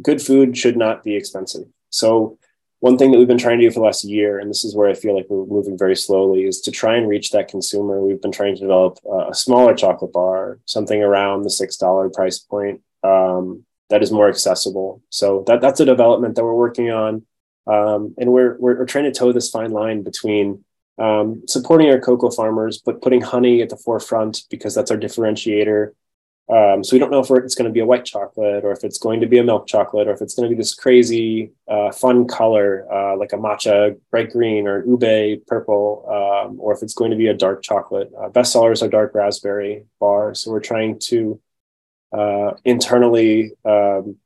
good 0.00 0.22
food 0.22 0.56
should 0.56 0.76
not 0.76 1.04
be 1.04 1.14
expensive. 1.14 1.66
So 1.90 2.38
one 2.80 2.96
thing 2.98 3.10
that 3.10 3.18
we've 3.18 3.26
been 3.26 3.38
trying 3.38 3.58
to 3.58 3.64
do 3.64 3.70
for 3.70 3.80
the 3.80 3.86
last 3.86 4.04
year, 4.04 4.38
and 4.38 4.48
this 4.48 4.64
is 4.64 4.74
where 4.74 4.88
I 4.88 4.94
feel 4.94 5.14
like 5.14 5.26
we're 5.28 5.44
moving 5.44 5.76
very 5.76 5.96
slowly, 5.96 6.44
is 6.44 6.62
to 6.62 6.70
try 6.70 6.96
and 6.96 7.08
reach 7.08 7.32
that 7.32 7.48
consumer. 7.48 8.00
We've 8.00 8.20
been 8.20 8.32
trying 8.32 8.54
to 8.54 8.60
develop 8.60 8.98
a 9.28 9.34
smaller 9.34 9.74
chocolate 9.74 10.12
bar, 10.12 10.60
something 10.64 11.02
around 11.02 11.42
the 11.42 11.50
six 11.50 11.76
dollar 11.76 12.08
price 12.08 12.38
point 12.38 12.80
um, 13.02 13.65
that 13.90 14.02
is 14.02 14.12
more 14.12 14.28
accessible. 14.28 15.02
So 15.10 15.44
that 15.46 15.60
that's 15.60 15.80
a 15.80 15.84
development 15.84 16.34
that 16.34 16.44
we're 16.44 16.54
working 16.54 16.90
on, 16.90 17.26
um, 17.66 18.14
and 18.18 18.32
we're, 18.32 18.56
we're, 18.58 18.78
we're 18.78 18.86
trying 18.86 19.04
to 19.04 19.12
toe 19.12 19.32
this 19.32 19.50
fine 19.50 19.72
line 19.72 20.02
between 20.02 20.64
um, 20.98 21.42
supporting 21.46 21.90
our 21.90 22.00
cocoa 22.00 22.30
farmers, 22.30 22.78
but 22.78 23.02
putting 23.02 23.20
honey 23.20 23.62
at 23.62 23.68
the 23.68 23.76
forefront 23.76 24.42
because 24.50 24.74
that's 24.74 24.90
our 24.90 24.96
differentiator 24.96 25.92
um, 26.48 26.84
so 26.84 26.94
we 26.94 27.00
don't 27.00 27.10
know 27.10 27.18
if 27.18 27.28
it's 27.30 27.56
going 27.56 27.66
to 27.66 27.72
be 27.72 27.80
a 27.80 27.86
white 27.86 28.04
chocolate 28.04 28.64
or 28.64 28.70
if 28.70 28.84
it's 28.84 28.98
going 28.98 29.20
to 29.20 29.26
be 29.26 29.38
a 29.38 29.44
milk 29.44 29.66
chocolate 29.66 30.06
or 30.06 30.12
if 30.12 30.22
it's 30.22 30.34
going 30.34 30.48
to 30.48 30.54
be 30.54 30.58
this 30.58 30.74
crazy 30.74 31.50
uh, 31.66 31.90
fun 31.90 32.28
color 32.28 32.86
uh, 32.92 33.16
like 33.16 33.32
a 33.32 33.36
matcha 33.36 33.98
bright 34.12 34.30
green 34.30 34.68
or 34.68 34.86
ube 34.86 35.44
purple 35.48 36.04
um, 36.08 36.60
or 36.60 36.72
if 36.72 36.84
it's 36.84 36.94
going 36.94 37.10
to 37.10 37.16
be 37.16 37.26
a 37.26 37.34
dark 37.34 37.62
chocolate. 37.62 38.12
Uh, 38.16 38.28
bestsellers 38.28 38.80
are 38.80 38.88
dark 38.88 39.12
raspberry 39.12 39.86
bar. 39.98 40.34
So 40.34 40.52
we're 40.52 40.60
trying 40.60 41.00
to 41.06 41.40
uh, 42.12 42.52
internally 42.64 43.52
um, 43.64 44.16